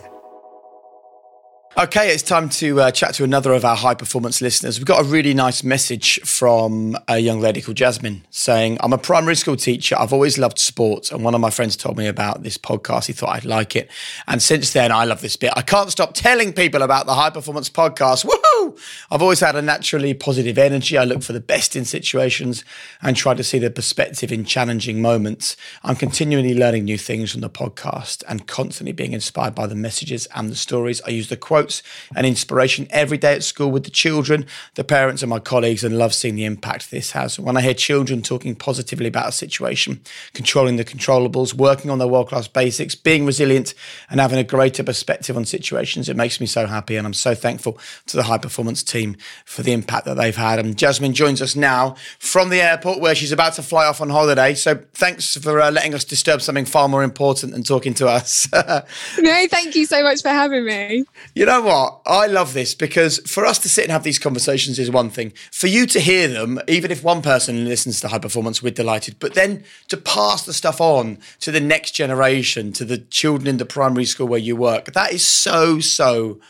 [1.79, 4.79] Okay, it's time to uh, chat to another of our high performance listeners.
[4.79, 8.99] We've got a really nice message from a young lady called Jasmine saying, I'm a
[8.99, 9.95] primary school teacher.
[9.99, 11.13] I've always loved sports.
[11.13, 13.09] And one of my friends told me about this podcast.
[13.09, 13.91] He thought I'd like it.
[14.27, 15.53] And since then, I love this bit.
[15.55, 18.25] I can't stop telling people about the high performance podcast.
[18.25, 18.81] Woohoo!
[19.11, 20.97] I've always had a naturally positive energy.
[20.97, 22.65] I look for the best in situations
[23.03, 25.59] and try to see the perspective in challenging moments.
[25.85, 30.27] I'm continually learning new things from the podcast and constantly being inspired by the messages
[30.35, 31.03] and the stories.
[31.03, 31.83] I use the quote quotes
[32.15, 35.99] and inspiration every day at school with the children, the parents, and my colleagues, and
[35.99, 37.41] love seeing the impact this has.
[37.41, 40.01] When I hear children talking positively about a situation,
[40.33, 43.75] controlling the controllables, working on their world class basics, being resilient,
[44.09, 46.95] and having a greater perspective on situations, it makes me so happy.
[46.97, 50.61] And I'm so thankful to the high performance team for the impact that they've had.
[50.61, 54.11] And Jasmine joins us now from the airport where she's about to fly off on
[54.11, 54.55] holiday.
[54.55, 58.49] So thanks for uh, letting us disturb something far more important than talking to us.
[59.19, 61.05] no, thank you so much for having me.
[61.35, 62.01] You know, know what?
[62.07, 65.33] I love this because for us to sit and have these conversations is one thing.
[65.51, 69.17] For you to hear them, even if one person listens to high performance, we're delighted.
[69.19, 73.57] But then to pass the stuff on to the next generation, to the children in
[73.57, 76.41] the primary school where you work, that is so, so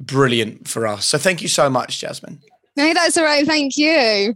[0.00, 1.06] brilliant for us.
[1.06, 2.40] So thank you so much, Jasmine.
[2.76, 3.46] No, that's all right.
[3.46, 4.34] Thank you.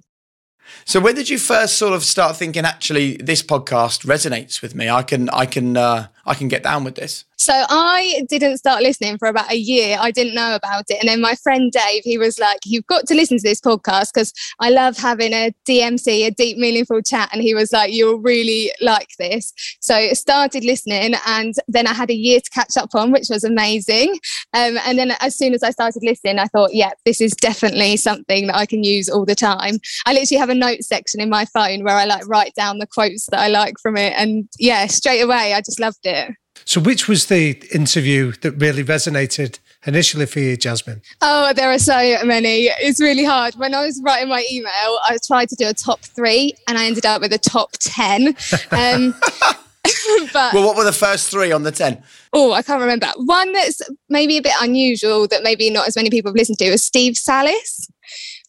[0.85, 4.91] So when did you first sort of start thinking actually this podcast resonates with me?
[4.91, 7.25] I can I can uh, I can get down with this.
[7.39, 9.99] So I didn't start listening for about a year.
[10.01, 10.99] I didn't know about it.
[11.01, 14.13] And then my friend Dave, he was like, You've got to listen to this podcast
[14.13, 17.29] because I love having a DMC, a deep, meaningful chat.
[17.33, 19.53] And he was like, You'll really like this.
[19.81, 21.15] So I started listening.
[21.27, 24.19] And then I had a year to catch up on, which was amazing.
[24.55, 27.99] Um, and then as soon as I started listening, I thought, Yeah, this is definitely
[27.99, 29.79] something that I can use all the time.
[30.07, 32.87] I literally have a note section in my phone where I like write down the
[32.87, 34.15] quotes that I like from it.
[34.17, 36.16] And yeah, straight away, I just loved it.
[36.65, 41.01] So, which was the interview that really resonated initially for you, Jasmine?
[41.23, 42.65] Oh, there are so many.
[42.81, 43.55] It's really hard.
[43.55, 46.87] When I was writing my email, I tried to do a top three and I
[46.87, 48.37] ended up with a top 10.
[48.73, 49.15] Um,
[50.33, 52.03] but well, what were the first three on the 10?
[52.33, 53.07] Oh, I can't remember.
[53.17, 56.65] One that's maybe a bit unusual that maybe not as many people have listened to
[56.65, 57.87] is Steve Sallis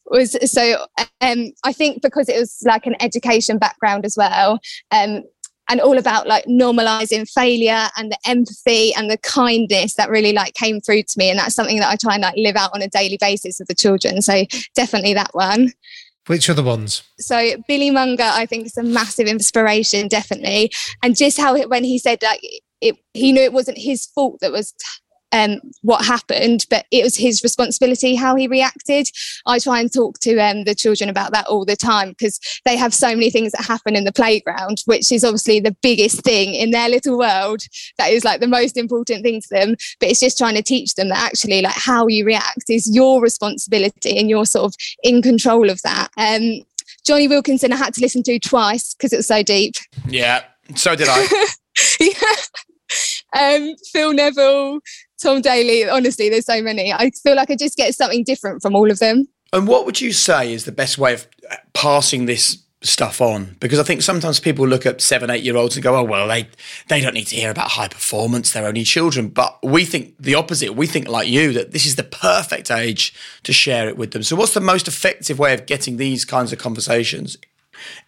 [0.10, 0.86] was so
[1.22, 4.60] um, I think because it was like an education background as well,
[4.92, 5.24] um,
[5.70, 10.54] and all about like normalizing failure and the empathy and the kindness that really like
[10.54, 11.30] came through to me.
[11.30, 13.68] And that's something that i try and like live out on a daily basis with
[13.68, 14.22] the children.
[14.22, 14.46] So
[14.76, 15.74] definitely that one.
[16.28, 17.04] Which are the ones?
[17.20, 21.98] So Billy Monger, I think, is a massive inspiration, definitely, and just how when he
[21.98, 22.42] said like
[22.82, 24.74] it, he knew it wasn't his fault that was
[25.32, 29.10] um, what happened, but it was his responsibility how he reacted.
[29.46, 32.78] I try and talk to um, the children about that all the time because they
[32.78, 36.54] have so many things that happen in the playground, which is obviously the biggest thing
[36.54, 37.62] in their little world.
[37.98, 39.76] That is like the most important thing to them.
[40.00, 43.22] But it's just trying to teach them that actually, like how you react is your
[43.22, 46.10] responsibility and you're sort of in control of that.
[46.18, 46.62] Um,
[47.06, 49.76] Jonny Wilkinson, I had to listen to twice because it was so deep.
[50.08, 50.44] Yeah,
[50.76, 51.48] so did I.
[52.00, 52.14] yeah.
[53.34, 54.80] Um, Phil Neville,
[55.22, 56.94] Tom Daley, honestly, there's so many.
[56.94, 59.28] I feel like I just get something different from all of them.
[59.54, 63.56] And what would you say is the best way of uh, passing this stuff on?
[63.60, 66.28] Because I think sometimes people look at seven, eight year olds and go, oh, well,
[66.28, 66.50] they,
[66.90, 68.52] they don't need to hear about high performance.
[68.52, 69.30] They're only children.
[69.30, 70.76] But we think the opposite.
[70.76, 73.14] We think like you, that this is the perfect age
[73.44, 74.24] to share it with them.
[74.24, 77.38] So, what's the most effective way of getting these kinds of conversations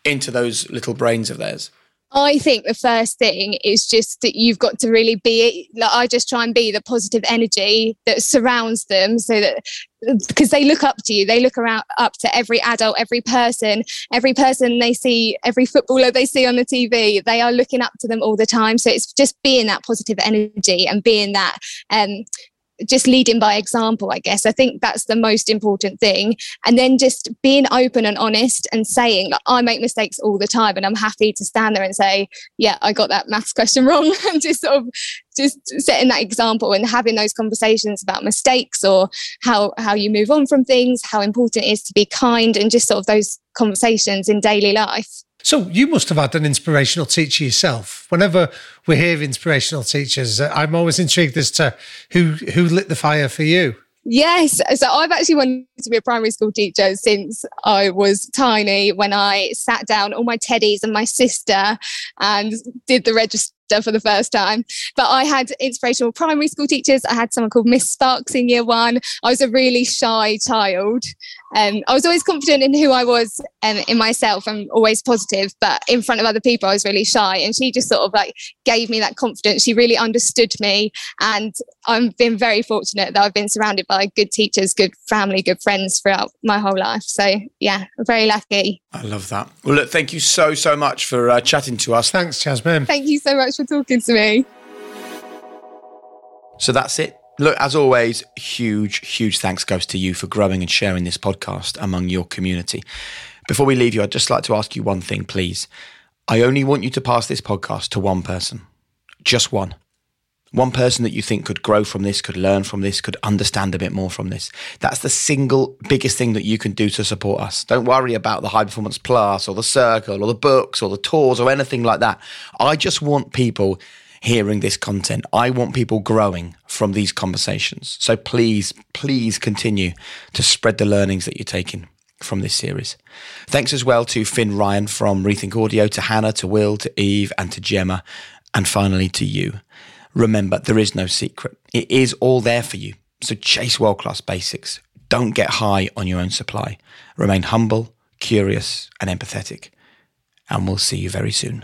[0.03, 1.71] into those little brains of theirs?
[2.11, 6.07] I think the first thing is just that you've got to really be like I
[6.07, 9.63] just try and be the positive energy that surrounds them so that
[10.27, 11.25] because they look up to you.
[11.25, 13.83] They look around up to every adult every person.
[14.11, 17.93] Every person they see every footballer they see on the TV they are looking up
[17.99, 18.79] to them all the time.
[18.79, 21.57] So it's just being that positive energy and being that
[21.91, 22.23] um
[22.87, 24.45] just leading by example, I guess.
[24.45, 26.35] I think that's the most important thing.
[26.65, 30.47] And then just being open and honest and saying, like, I make mistakes all the
[30.47, 30.77] time.
[30.77, 32.27] And I'm happy to stand there and say,
[32.57, 34.13] yeah, I got that maths question wrong.
[34.27, 34.87] and just sort of
[35.35, 39.09] just setting that example and having those conversations about mistakes or
[39.41, 42.71] how, how you move on from things, how important it is to be kind and
[42.71, 45.23] just sort of those conversations in daily life.
[45.43, 48.05] So you must have had an inspirational teacher yourself.
[48.09, 48.49] Whenever
[48.87, 51.75] we hear inspirational teachers, uh, I'm always intrigued as to
[52.11, 53.75] who who lit the fire for you.
[54.05, 54.61] Yes.
[54.79, 59.13] So I've actually wanted to be a primary school teacher since I was tiny when
[59.13, 61.77] I sat down all my teddies and my sister
[62.19, 62.53] and
[62.87, 64.65] did the register for the first time.
[64.95, 67.05] But I had inspirational primary school teachers.
[67.05, 68.99] I had someone called Miss Sparks in year one.
[69.23, 71.03] I was a really shy child.
[71.55, 75.51] Um, I was always confident in who I was and in myself and always positive,
[75.59, 77.37] but in front of other people, I was really shy.
[77.37, 79.63] And she just sort of like gave me that confidence.
[79.63, 80.91] She really understood me.
[81.21, 81.53] And
[81.87, 85.99] I've been very fortunate that I've been surrounded by good teachers, good family, good friends
[85.99, 87.03] throughout my whole life.
[87.03, 88.81] So, yeah, I'm very lucky.
[88.91, 89.49] I love that.
[89.63, 92.11] Well, look, thank you so, so much for uh, chatting to us.
[92.11, 92.85] Thanks, Jasmine.
[92.85, 94.45] Thank you so much for talking to me.
[96.59, 97.17] So that's it.
[97.39, 101.77] Look, as always, huge, huge thanks goes to you for growing and sharing this podcast
[101.81, 102.83] among your community.
[103.47, 105.67] Before we leave you, I'd just like to ask you one thing, please.
[106.27, 108.61] I only want you to pass this podcast to one person,
[109.23, 109.75] just one.
[110.51, 113.75] One person that you think could grow from this, could learn from this, could understand
[113.75, 114.51] a bit more from this.
[114.79, 117.63] That's the single biggest thing that you can do to support us.
[117.63, 120.97] Don't worry about the High Performance Plus or the Circle or the books or the
[120.97, 122.19] tours or anything like that.
[122.59, 123.79] I just want people
[124.21, 125.25] hearing this content.
[125.31, 127.97] I want people growing from these conversations.
[128.01, 129.93] So please, please continue
[130.33, 131.87] to spread the learnings that you're taking
[132.17, 132.97] from this series.
[133.47, 137.31] Thanks as well to Finn Ryan from Rethink Audio, to Hannah, to Will, to Eve,
[137.37, 138.03] and to Gemma,
[138.53, 139.61] and finally to you.
[140.19, 141.57] Remember, there is no secret.
[141.73, 142.95] It is all there for you.
[143.21, 144.81] So chase world class basics.
[145.07, 146.77] Don't get high on your own supply.
[147.15, 149.69] Remain humble, curious, and empathetic.
[150.49, 151.63] And we'll see you very soon.